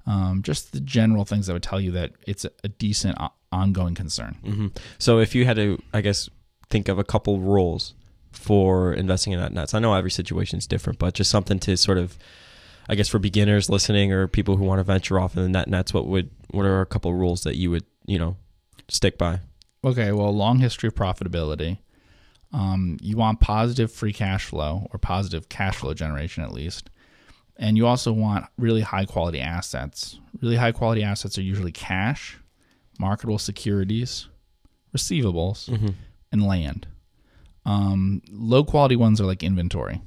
Um, 0.06 0.42
just 0.42 0.72
the 0.72 0.80
general 0.80 1.24
things 1.24 1.46
that 1.46 1.52
would 1.52 1.62
tell 1.62 1.80
you 1.80 1.90
that 1.92 2.12
it's 2.26 2.44
a, 2.44 2.68
decent 2.68 3.18
ongoing 3.52 3.94
concern. 3.94 4.36
hmm 4.42 4.66
So 4.98 5.18
if 5.18 5.34
you 5.34 5.44
had 5.44 5.56
to, 5.56 5.80
I 5.92 6.00
guess, 6.00 6.28
think 6.70 6.88
of 6.88 6.98
a 6.98 7.04
couple 7.04 7.40
rules 7.40 7.94
for 8.32 8.92
investing 8.94 9.32
in 9.32 9.54
nets. 9.54 9.74
I 9.74 9.78
know 9.78 9.94
every 9.94 10.10
situation 10.10 10.58
is 10.58 10.66
different, 10.66 10.98
but 10.98 11.14
just 11.14 11.30
something 11.30 11.58
to 11.60 11.76
sort 11.76 11.98
of, 11.98 12.18
I 12.88 12.94
guess, 12.94 13.08
for 13.08 13.18
beginners 13.18 13.68
listening 13.68 14.12
or 14.12 14.28
people 14.28 14.56
who 14.56 14.64
want 14.64 14.78
to 14.78 14.84
venture 14.84 15.18
off 15.18 15.36
in 15.36 15.42
the 15.42 15.48
net 15.48 15.68
nets, 15.68 15.92
what 15.92 16.06
would 16.06 16.30
what 16.50 16.64
are 16.64 16.80
a 16.80 16.86
couple 16.86 17.12
rules 17.14 17.42
that 17.42 17.56
you 17.56 17.70
would 17.70 17.84
you 18.06 18.18
know 18.18 18.36
stick 18.88 19.18
by? 19.18 19.40
Okay, 19.84 20.12
well, 20.12 20.34
long 20.34 20.58
history 20.58 20.88
of 20.88 20.94
profitability. 20.94 21.78
Um, 22.52 22.96
you 23.00 23.16
want 23.16 23.40
positive 23.40 23.92
free 23.92 24.12
cash 24.12 24.46
flow 24.46 24.88
or 24.92 24.98
positive 24.98 25.48
cash 25.48 25.76
flow 25.76 25.94
generation 25.94 26.42
at 26.42 26.52
least. 26.52 26.90
And 27.56 27.76
you 27.76 27.86
also 27.86 28.12
want 28.12 28.46
really 28.56 28.80
high 28.80 29.04
quality 29.04 29.40
assets. 29.40 30.18
Really 30.40 30.56
high 30.56 30.72
quality 30.72 31.02
assets 31.02 31.36
are 31.38 31.42
usually 31.42 31.72
cash, 31.72 32.38
marketable 32.98 33.38
securities, 33.38 34.28
receivables, 34.96 35.68
Mm-hmm. 35.68 35.88
and 36.32 36.46
land. 36.46 36.86
Um, 37.66 38.22
low 38.30 38.64
quality 38.64 38.96
ones 38.96 39.20
are 39.20 39.26
like 39.26 39.42
inventory. 39.42 40.00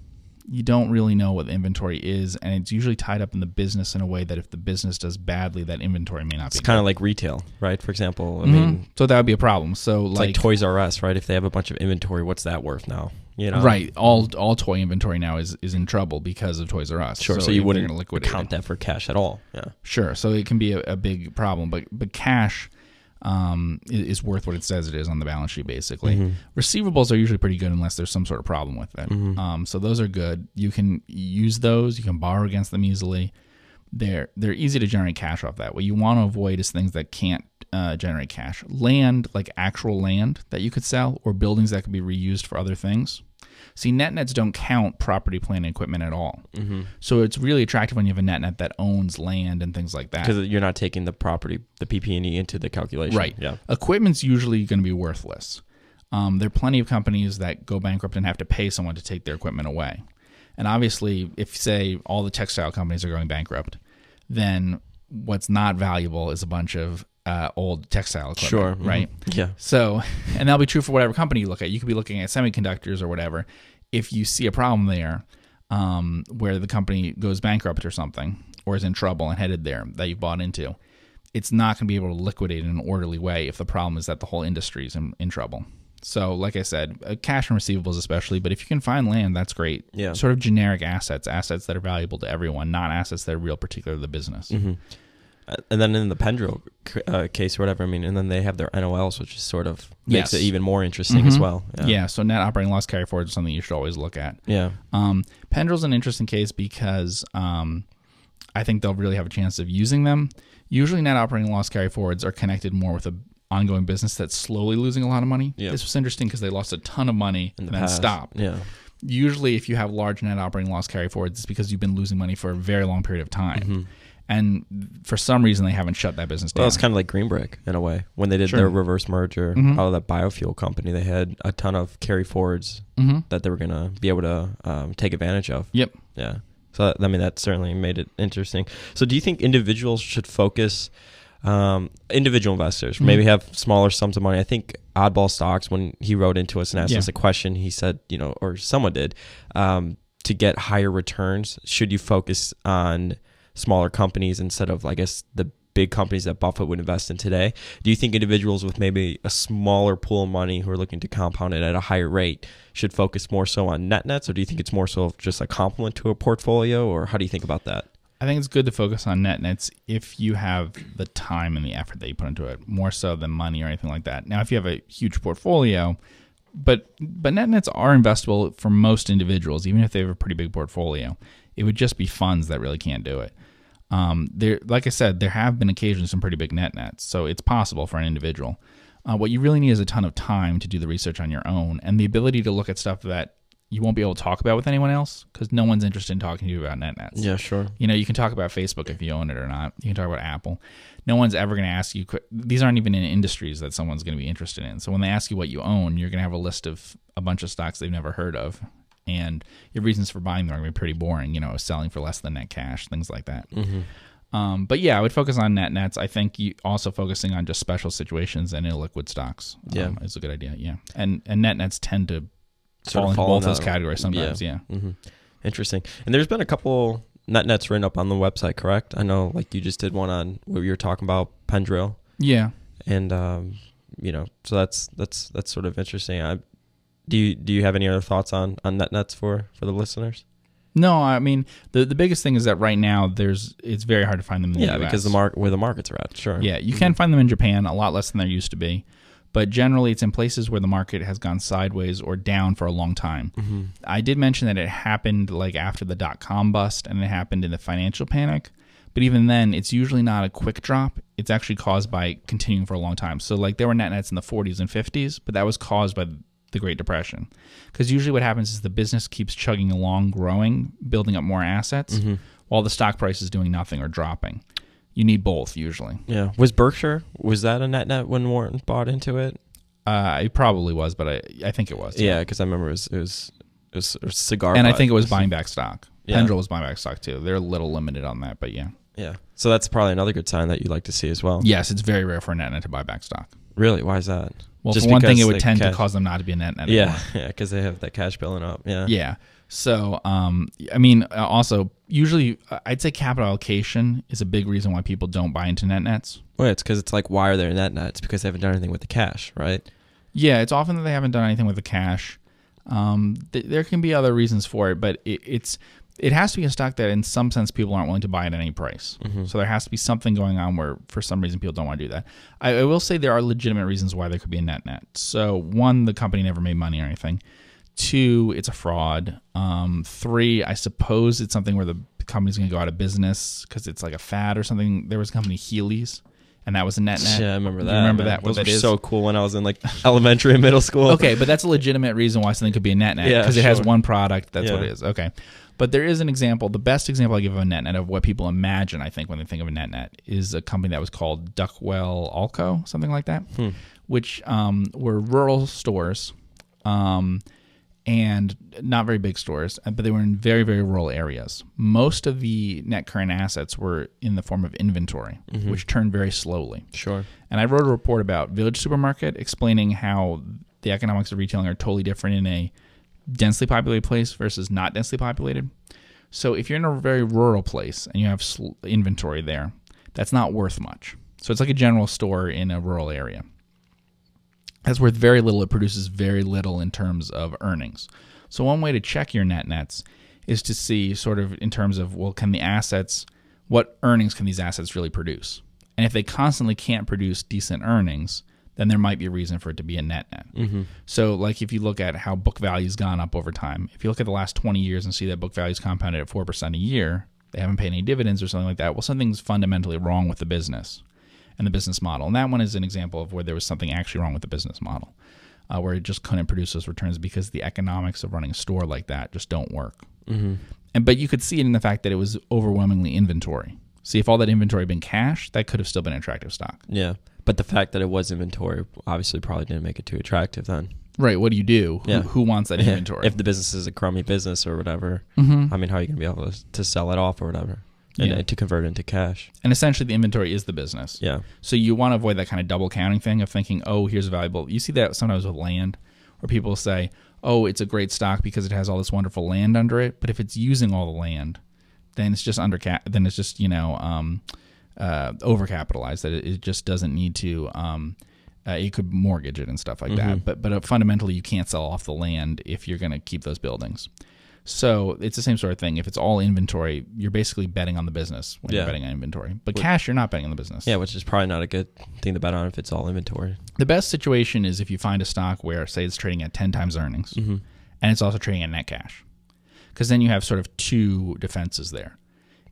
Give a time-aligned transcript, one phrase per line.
[0.50, 3.46] You don't really know what the inventory is, and it's usually tied up in the
[3.46, 6.56] business in a way that if the business does badly, that inventory may not It's
[6.56, 6.60] be.
[6.60, 7.82] It's kind of like retail, right?
[7.82, 8.52] For example, I Mhm.
[8.52, 9.76] mean, so that would be a problem.
[9.76, 11.16] So like, like, Toys R Us, right?
[11.18, 13.12] If they have a bunch of inventory, what's that worth now?
[13.38, 16.92] You know, right, all all toy inventory now is is in trouble because of Toys
[16.92, 17.22] R Us.
[17.22, 17.40] Sure.
[17.40, 19.40] So, if you wouldn't liquidate count that for cash at all.
[19.54, 19.64] Yeah.
[19.84, 20.14] Sure.
[20.16, 22.70] So it can be a, a big problem, but but cash
[23.24, 25.68] um, is worth what it says it is on the balance sheet.
[25.68, 26.60] Basically, Mm-hmm.
[26.60, 29.10] receivables are usually pretty good unless there's some sort of problem with it.
[29.10, 29.38] Mm-hmm.
[29.40, 30.48] Um, so those are good.
[30.56, 31.98] You can use those.
[31.98, 33.32] You can borrow against them easily.
[33.94, 35.76] They're they're easy to generate cash off that.
[35.76, 38.64] What you want to avoid is things that can't uh, generate cash.
[38.68, 42.58] Land, like actual land that you could sell, or buildings that could be reused for
[42.58, 43.22] other things.
[43.76, 46.42] See, net nets don't count property, plant, and equipment at all.
[46.54, 46.82] Mm-hmm.
[47.00, 49.94] So it's really attractive when you have a net net that owns land and things
[49.94, 50.26] like that.
[50.26, 53.18] Because you're not taking the property, the PP&E into the calculation.
[53.18, 53.36] Right.
[53.38, 53.58] Yeah.
[53.70, 55.62] Equipment's usually going to be worthless.
[56.12, 59.04] Um, there are plenty of companies that go bankrupt and have to pay someone to
[59.04, 60.04] take their equipment away.
[60.58, 63.78] And obviously, if say all the textile companies are going bankrupt,
[64.30, 68.76] then what's not valuable is a bunch of uh, old textile equipment, Sure.
[68.76, 68.86] mhm.
[68.88, 69.10] right?
[69.28, 69.50] Yeah.
[69.58, 70.02] So,
[70.38, 71.70] and that'll be true for whatever company you look at.
[71.70, 73.46] You could be looking at semiconductors or whatever.
[73.92, 75.24] If you see a problem there,
[75.70, 79.86] um, where the company goes bankrupt or something, or is in trouble and headed there
[79.96, 80.76] that you've bought into,
[81.34, 83.98] it's not going to be able to liquidate in an orderly way if the problem
[83.98, 85.66] is that the whole industry is in, in trouble.
[86.04, 89.36] So, like I said, uh, cash and receivables especially, but if you can find land,
[89.36, 89.86] that's great.
[89.94, 90.14] Yeah.
[90.14, 93.56] Sort of generic assets, assets that are valuable to everyone, not assets that are real
[93.56, 94.50] particular to the business.
[94.50, 94.74] hmm
[95.70, 98.42] And then in the Pendrell c- uh, case or whatever, I mean, and then they
[98.42, 100.42] have their NOLs, which is sort of makes Yes.
[100.42, 101.42] it even more interesting as Mhm.
[101.42, 101.64] well.
[101.86, 102.06] Yeah.
[102.06, 104.38] so net operating loss carry forward is something you should always look at.
[104.46, 104.72] Yeah.
[104.94, 107.84] Um, Pendrell's an interesting case because um,
[108.56, 110.30] I think they'll really have a chance of using them.
[110.70, 113.14] Usually, net operating loss carry forwards are connected more with a
[113.50, 115.54] ongoing business that's slowly losing a lot of money.
[115.58, 115.72] Yeah.
[115.72, 117.98] This was interesting because they lost a ton of money In and the then past.
[117.98, 118.40] stopped.
[118.40, 118.56] Yeah.
[119.04, 122.18] Usually, if you have large net operating loss carry forwards, it's because you've been losing
[122.18, 123.60] money for a very long period of time.
[123.62, 123.86] Mhm.
[124.34, 124.66] And
[125.04, 126.62] for some reason, they haven't shut that business down.
[126.62, 128.06] Well, it's kind of like Green Brick in a way.
[128.16, 128.60] When they did Sure.
[128.60, 129.74] their reverse merger Mhm.
[129.78, 133.50] out of that biofuel company, they had a ton of carry forwards hmm that they
[133.50, 135.66] were going to be able to um, take advantage of.
[135.74, 135.92] Yep.
[136.16, 136.36] Yeah.
[136.72, 138.66] So that, I mean, that certainly made it interesting.
[138.94, 140.90] So do you think individuals should focus?
[141.44, 143.06] Um, individual investors Mhm.
[143.06, 144.38] maybe have smaller sums of money.
[144.40, 147.00] I think Oddball Stocks, when he wrote into us and asked Yeah.
[147.00, 149.16] us a question, he said, you know, or someone did,
[149.56, 153.16] um, to get higher returns, should you focus on
[153.54, 157.54] smaller companies instead of, I guess, the big companies that Buffett would invest in today?
[157.84, 161.08] Do you think individuals with maybe a smaller pool of money who are looking to
[161.08, 164.42] compound it at a higher rate should focus more so on net nets, or do
[164.42, 167.30] you think it's more so just a complement to a portfolio, or how do you
[167.30, 167.88] think about that?
[168.20, 171.66] I think it's good to focus on net nets if you have the time and
[171.66, 174.28] the effort that you put into it, more so than money or anything like that.
[174.28, 175.98] Now, if you have a huge portfolio,
[176.54, 180.36] but but net nets are investable for most individuals, even if they have a pretty
[180.36, 181.18] big portfolio.
[181.56, 183.34] It would just be funds that really can't do it.
[183.90, 187.26] Um, there, like I said, there have been occasionally some pretty big net nets, so
[187.26, 188.60] it's possible for an individual.
[189.06, 191.30] Uh, what you really need is a ton of time to do the research on
[191.30, 193.36] your own and the ability to look at stuff that
[193.72, 196.20] you won't be able to talk about with anyone else because no one's interested in
[196.20, 197.22] talking to you about net nets.
[197.22, 197.68] Yeah, sure.
[197.78, 199.74] You know, you can talk about Facebook if you own it or not.
[199.82, 200.62] You can talk about Apple.
[201.08, 202.06] No one's ever going to ask you.
[202.32, 204.82] These aren't even in industries that someone's going to be interested in.
[204.82, 206.98] So when they ask you what you own, you're going to have a list of
[207.16, 208.62] a bunch of stocks they've never heard of,
[209.08, 211.34] and your reasons for buying them are going to be pretty boring.
[211.34, 213.50] You know, selling for less than net cash, things like that.
[213.52, 213.82] Mm-hmm.
[214.34, 215.98] Um, but yeah, I would focus on net nets.
[215.98, 219.58] I think you also focusing on just special situations and illiquid stocks.
[219.66, 219.92] Um, Yeah.
[220.02, 220.54] is a good idea.
[220.58, 222.26] Yeah, and and net nets tend to
[222.84, 224.42] Sort fall of into fall both in those categories sometimes.
[224.42, 224.60] Yeah.
[224.70, 224.92] hmm
[225.44, 225.82] Interesting.
[226.06, 228.94] And there's been a couple net nets written up on the website, correct?
[228.96, 232.52] I know, like you just did one on where you were talking about Pendrell, yeah.
[232.86, 233.56] and um,
[234.00, 236.22] you know, so that's that's that's sort of interesting.
[236.22, 236.40] I,
[237.08, 239.74] do you do you have any other thoughts on on net nets for for the
[239.74, 240.26] listeners?
[240.74, 244.20] No, I mean the the biggest thing is that right now there's it's very hard
[244.20, 244.80] to find them in the Yeah, US.
[244.86, 246.40] because the mark where the markets are at, sure.
[246.42, 248.86] Yeah, you can find them in Japan a lot less than there used to be,
[249.34, 252.72] but generally it's in places where the market has gone sideways or down for a
[252.72, 253.34] long time.
[253.36, 257.08] hmm I did mention that it happened like after the dot com bust and it
[257.08, 258.52] happened in the financial panic,
[258.94, 261.02] but even then it's usually not a quick drop.
[261.18, 263.20] It's actually caused by continuing for a long time.
[263.20, 265.98] So like there were net nets in the 40s and 50s, but that was caused
[265.98, 266.06] by
[266.52, 267.28] the Great Depression.
[267.72, 271.98] Because usually what happens is the business keeps chugging along, growing, building up more assets,
[271.98, 272.16] hmm
[272.52, 274.44] while the stock price is doing nothing or dropping.
[274.94, 276.00] You need both usually.
[276.06, 276.32] Yeah.
[276.38, 279.40] Was Berkshire was that a net net when Warren bought into it?
[279.88, 281.98] Uh, it probably was, but I I think it was.
[281.98, 283.32] Yeah, because I remember it was it was,
[283.74, 284.58] it was cigar.
[284.58, 285.88] and I think it was buying back stock.
[286.06, 286.18] Yeah.
[286.18, 287.20] Pendrell was buying back stock too.
[287.20, 288.68] They're a little limited on that, but yeah.
[288.98, 289.16] Yeah.
[289.36, 291.40] So that's probably another good sign that you'd like to see as well.
[291.46, 293.30] Yes, it's very rare for a net net to buy back stock.
[293.56, 293.82] Really?
[293.82, 294.34] Why is that?
[294.64, 296.36] Well, Just for one thing, it would tend to cause them not to be a
[296.36, 296.70] net net.
[296.70, 297.00] Yeah, anymore.
[297.16, 298.62] yeah, because they have that cash building up.
[298.66, 298.86] Yeah.
[298.88, 299.16] Yeah.
[299.48, 304.48] So, um, I mean, uh, also, usually, uh, I'd say capital allocation is a big
[304.48, 306.22] reason why people don't buy into net nets.
[306.38, 307.90] Well, it's because it's like, why are they net net?
[307.90, 309.68] It's because they haven't done anything with the cash, right?
[310.14, 312.18] Yeah, it's often that they haven't done anything with the cash.
[312.68, 315.58] Um, th- there can be other reasons for it, but it, it's
[316.02, 318.26] it has to be a stock that, in some sense, people aren't willing to buy
[318.26, 318.98] at any price.
[319.28, 321.80] So there has to be something going on where, for some reason, people don't want
[321.80, 322.08] to do that.
[322.42, 324.84] I, I will say there are legitimate reasons why there could be a net net.
[324.96, 327.22] So one, the company never made money or anything.
[327.76, 329.22] Two, it's a fraud.
[329.36, 333.46] Um, three, I suppose it's something where the company's going to go out of business
[333.48, 334.90] because it's like a fad or something.
[334.90, 336.02] There was a company Healy's,
[336.46, 337.20] and that was a net net.
[337.22, 337.76] Yeah, I remember You that.
[337.78, 338.20] remember man.
[338.20, 338.24] that?
[338.24, 338.62] Those were is?
[338.62, 340.90] so cool when I was in like elementary and middle school.
[340.92, 343.38] Okay, but that's a legitimate reason why something could be a net net Yeah, because
[343.38, 344.32] it has one product.
[344.34, 344.82] That's what it is.
[344.84, 345.12] Okay,
[345.58, 346.50] but there is an example.
[346.50, 349.10] The best example I give of a net net of what people imagine, I think,
[349.10, 352.92] when they think of a net net, is a company that was called Duckwall-ALCO, something
[352.92, 353.50] like that, Hmm.
[353.88, 356.14] which um, were rural stores.
[356.66, 357.22] Um,
[357.86, 361.44] and not very big stores, uh, but they were in very, very rural areas.
[361.58, 365.50] Most of the net current assets were in the form of inventory, Mm-hmm.
[365.50, 366.66] which turned very slowly.
[366.74, 367.04] Sure.
[367.32, 370.22] And I wrote a report about Village Supermarket explaining how
[370.62, 372.52] the economics of retailing are totally different in a
[373.12, 375.50] densely populated place versus not densely populated.
[376.12, 379.54] So if you're in a very rural place and you have sl- inventory there,
[379.96, 380.96] that's not worth much.
[381.22, 383.24] So it's like a general store in a rural area.
[384.64, 385.42] That's worth very little.
[385.42, 387.88] It produces very little in terms of earnings.
[388.30, 389.84] So one way to check your net nets
[390.28, 393.06] is to see sort of in terms of well, can the assets,
[393.48, 395.42] what earnings can these assets really produce?
[395.78, 398.24] And if they constantly can't produce decent earnings,
[398.56, 400.28] then there might be a reason for it to be a net net.
[400.36, 400.64] Mm-hmm.
[400.86, 403.90] So, like if you look at how book value's gone up over time, if you
[403.90, 406.58] look at the last 20 years and see that book value's compounded at 4% a
[406.58, 410.20] year, they haven't paid any dividends or something like that, well, something's fundamentally wrong with
[410.20, 410.84] the business
[411.42, 412.06] and the business model.
[412.06, 414.28] And that one is an example of where there was something actually wrong with the
[414.28, 414.94] business model,
[415.50, 418.62] uh, where it just couldn't produce those returns because the economics of running a store
[418.62, 419.74] like that just don't work.
[420.08, 420.36] Mm-hmm.
[420.76, 423.58] And but you could see it in the fact that it was overwhelmingly inventory.
[423.82, 426.32] See, if all that inventory had been cash, that could have still been an attractive
[426.32, 426.62] stock.
[426.70, 426.94] Yeah.
[427.26, 430.70] But the fact that it was inventory obviously probably didn't make it too attractive then.
[431.00, 431.20] Right.
[431.20, 431.82] What do you do?
[431.88, 432.02] Yeah.
[432.02, 433.08] Who, who wants that inventory?
[433.08, 435.52] if the business is a crummy business or whatever, Mhm.
[435.52, 437.26] I mean, how are you going to be able to, to sell it off or
[437.26, 437.60] whatever?
[438.00, 438.22] And, Yeah.
[438.22, 439.32] to convert it into cash.
[439.44, 440.98] And essentially, the inventory is the business.
[441.02, 441.20] Yeah.
[441.42, 444.08] So you want to avoid that kind of double counting thing of thinking, oh, here's
[444.08, 444.50] a valuable.
[444.50, 445.78] You see that sometimes with land,
[446.20, 446.90] where people say,
[447.24, 450.00] oh, it's a great stock because it has all this wonderful land under it.
[450.00, 451.40] But if it's using all the land,
[451.96, 452.58] then it's just under
[452.90, 454.22] then it's just you know um,
[454.78, 456.02] uh, overcapitalized.
[456.02, 457.50] That it, just doesn't need to.
[457.54, 457.96] Um,
[458.48, 460.26] uh, you could mortgage it and stuff like that.
[460.26, 463.24] But but uh, fundamentally, you can't sell off the land if you're going to keep
[463.24, 463.90] those buildings.
[464.44, 465.78] So it's the same sort of thing.
[465.78, 468.62] If it's all inventory, you're basically betting on the business when Yeah.
[468.62, 469.36] you're betting on inventory.
[469.46, 470.66] But cash, you're not betting on the business.
[470.66, 471.68] Yeah, which is probably not a good
[472.02, 473.38] thing to bet on if it's all inventory.
[473.60, 476.52] The best situation is if you find a stock where, say, it's trading at 10
[476.52, 477.36] times earnings Mm-hmm.
[477.84, 479.04] and it's also trading at net cash.
[479.70, 481.98] Because then you have sort of two defenses there.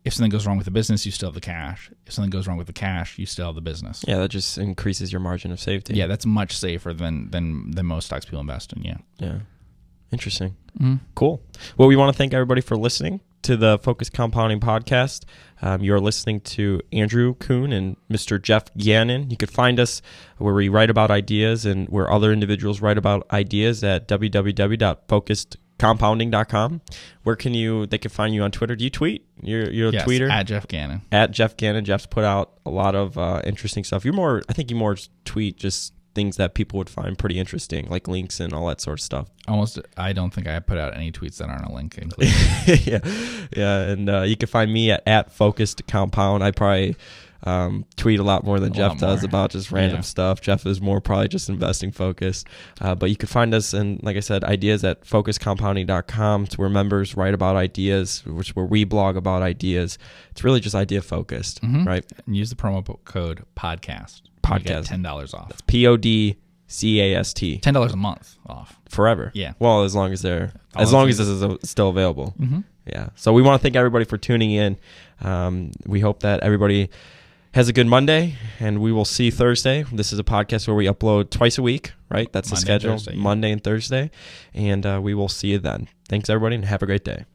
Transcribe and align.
If 0.06 0.14
something 0.14 0.30
goes 0.30 0.46
wrong 0.48 0.56
with 0.58 0.66
the 0.66 0.72
business, 0.72 1.06
you 1.06 1.12
still 1.12 1.28
have 1.30 1.34
the 1.36 1.42
cash. 1.42 1.92
If 2.06 2.14
something 2.14 2.30
goes 2.30 2.48
wrong 2.48 2.56
with 2.58 2.68
the 2.68 2.74
cash, 2.74 3.18
you 3.20 3.26
still 3.26 3.48
have 3.48 3.56
the 3.56 3.62
business. 3.62 4.06
Yeah, 4.08 4.20
that 4.20 4.30
just 4.30 4.58
increases 4.58 5.12
your 5.12 5.20
margin 5.20 5.52
of 5.52 5.60
safety. 5.60 5.96
Yeah, 5.96 6.08
that's 6.08 6.26
much 6.26 6.56
safer 6.58 6.94
than, 6.94 7.30
than, 7.32 7.72
than 7.72 7.86
most 7.88 8.06
stocks 8.06 8.26
people 8.26 8.40
invest 8.40 8.72
in. 8.74 8.84
Yeah. 8.84 8.98
Yeah. 9.18 9.40
Interesting. 10.12 10.56
Mm-hmm. 10.80 10.96
Cool. 11.16 11.42
Well, 11.78 11.88
we 11.88 11.96
want 11.96 12.12
to 12.14 12.18
thank 12.18 12.34
everybody 12.34 12.62
for 12.62 12.76
listening 12.76 13.22
to 13.44 13.56
the 13.56 13.78
Focused 13.80 14.12
Compounding 14.14 14.60
podcast. 14.60 15.24
Um, 15.62 15.82
you're 15.84 16.00
listening 16.00 16.42
to 16.42 16.82
Andrew 16.92 17.36
Kuhn 17.36 17.72
and 17.72 17.96
Mr. 18.12 18.42
Geoff 18.42 18.66
Gannon. 18.78 19.30
You 19.30 19.38
could 19.38 19.52
find 19.52 19.80
us 19.80 20.02
where 20.38 20.54
we 20.54 20.68
write 20.70 20.90
about 20.90 21.12
ideas 21.12 21.66
and 21.66 21.88
where 21.90 22.12
other 22.12 22.32
individuals 22.34 22.82
write 22.82 22.98
about 22.98 23.28
ideas 23.32 23.84
at 23.84 24.08
www.focusedcompounding.com. 24.08 26.82
Where 27.24 27.36
can 27.36 27.54
you? 27.54 27.86
They 27.86 27.98
can 27.98 28.12
find 28.12 28.34
you 28.34 28.44
on 28.44 28.52
Twitter. 28.52 28.76
Do 28.76 28.84
you 28.84 28.90
tweet? 28.90 29.26
You're 29.42 29.70
you're 29.72 29.90
a 29.90 29.94
Yes, 29.94 30.06
tweeter 30.08 30.30
At 30.30 30.44
Geoff 30.48 30.68
Gannon. 30.68 31.02
at 31.12 31.32
Geoff 31.32 31.58
Gannon. 31.58 31.86
Geoff's 31.86 32.06
put 32.06 32.24
out 32.24 32.54
a 32.66 32.70
lot 32.70 32.96
of 32.96 33.18
uh, 33.18 33.42
interesting 33.46 33.84
stuff. 33.84 34.06
You're 34.06 34.14
more. 34.14 34.42
I 34.50 34.54
think 34.54 34.70
you 34.70 34.76
more 34.76 34.98
tweet 35.26 35.58
just 35.58 35.94
things 36.16 36.38
that 36.38 36.54
people 36.54 36.78
would 36.78 36.90
find 36.90 37.18
pretty 37.18 37.40
interesting, 37.40 37.88
like 37.90 38.08
links 38.08 38.40
and 38.40 38.52
all 38.54 38.68
that 38.68 38.82
sort 38.82 39.00
of 39.00 39.04
stuff. 39.04 39.30
Almost, 39.48 39.80
I 39.98 40.14
don't 40.14 40.34
think 40.34 40.48
I 40.48 40.60
put 40.60 40.78
out 40.78 40.96
any 40.96 41.12
tweets 41.12 41.38
that 41.38 41.50
aren't 41.50 41.66
a 41.66 41.74
link 41.74 41.98
included. 41.98 42.34
yeah, 42.86 43.00
yeah, 43.56 43.80
and 43.82 44.10
uh, 44.10 44.22
you 44.22 44.36
can 44.36 44.48
find 44.48 44.72
me 44.74 44.92
at, 44.92 45.04
at 45.08 45.32
focused 45.32 45.86
compound. 45.88 46.44
I 46.44 46.52
probably 46.52 46.96
um, 47.44 47.86
tweet 47.96 48.20
a 48.20 48.24
lot 48.24 48.44
more 48.44 48.60
than 48.60 48.72
A 48.74 48.76
Geoff 48.76 48.98
does 48.98 49.22
more. 49.22 49.30
about 49.30 49.52
just 49.52 49.72
random 49.72 49.98
Yeah. 50.00 50.02
stuff. 50.02 50.42
Geoff 50.42 50.66
is 50.66 50.82
more 50.82 51.00
probably 51.00 51.30
just 51.30 51.48
investing 51.48 51.92
focused. 51.92 52.48
Uh, 52.82 52.96
but 52.96 53.10
you 53.10 53.16
can 53.16 53.28
find 53.30 53.54
us 53.54 53.74
and 53.74 54.02
like 54.04 54.18
I 54.18 54.20
said, 54.20 54.44
ideas 54.44 54.84
at 54.84 55.06
focusedcompounding.com. 55.06 56.44
It's 56.44 56.58
where 56.58 56.70
members 56.70 57.16
write 57.16 57.34
about 57.34 57.56
ideas, 57.56 58.26
which 58.26 58.56
where 58.56 58.66
we 58.66 58.84
blog 58.84 59.16
about 59.16 59.42
ideas. 59.42 59.98
It's 60.32 60.44
really 60.44 60.60
just 60.60 60.76
idea 60.76 61.02
focused, 61.02 61.62
Mhm. 61.62 61.86
right? 61.86 62.06
And 62.26 62.36
use 62.36 62.50
the 62.50 62.56
promo 62.56 62.98
code 63.06 63.44
podcast. 63.56 64.22
Podcast. 64.44 64.86
ten 64.86 65.02
dollars 65.02 65.34
off. 65.34 65.52
P 65.68 65.86
O 65.88 65.98
D 65.98 66.38
C 66.68 67.02
A 67.02 67.16
S 67.16 67.34
T 67.34 67.58
Ten 67.58 67.74
dollars 67.74 67.94
a 67.94 67.98
month 67.98 68.38
off. 68.46 68.80
forever. 68.90 69.32
Yeah. 69.34 69.54
Well, 69.60 69.84
as 69.84 69.96
long 69.96 70.12
as 70.14 70.22
they're 70.22 70.52
All 70.76 70.82
as 70.82 70.94
long 70.94 71.10
as 71.10 71.18
this 71.18 71.28
is 71.28 71.44
uh, 71.44 71.58
still 71.64 71.90
available. 71.90 72.34
Mm-hmm. 72.40 72.62
Yeah. 72.86 73.10
So 73.16 73.34
we 73.34 73.42
want 73.42 73.60
to 73.60 73.64
thank 73.64 73.76
everybody 73.76 74.06
for 74.06 74.18
tuning 74.18 74.52
in. 74.52 74.78
Um, 75.22 75.72
we 75.86 76.00
hope 76.00 76.22
that 76.22 76.42
everybody 76.42 76.90
has 77.54 77.68
a 77.68 77.74
good 77.74 77.88
Monday, 77.88 78.36
and 78.60 78.80
we 78.80 78.92
will 78.92 79.06
see 79.06 79.32
Thursday. 79.32 79.84
This 79.92 80.14
is 80.14 80.20
a 80.20 80.24
podcast 80.24 80.68
where 80.68 80.76
we 80.76 80.86
upload 80.86 81.32
twice 81.32 81.58
a 81.58 81.64
week, 81.64 81.94
right? 82.10 82.32
That's 82.32 82.50
the 82.50 82.56
Monday 82.56 82.72
and 82.74 82.82
schedule, 82.82 82.98
Thursday, 82.98 83.14
yeah. 83.16 83.22
Monday 83.24 83.52
and 83.52 83.64
Thursday. 83.64 84.12
And 84.54 84.86
uh, 84.86 85.00
we 85.02 85.14
will 85.16 85.30
see 85.30 85.50
you 85.50 85.60
then. 85.60 85.88
Thanks, 86.08 86.30
everybody, 86.30 86.56
and 86.56 86.66
have 86.66 86.84
a 86.84 86.86
great 86.86 87.04
day. 87.04 87.26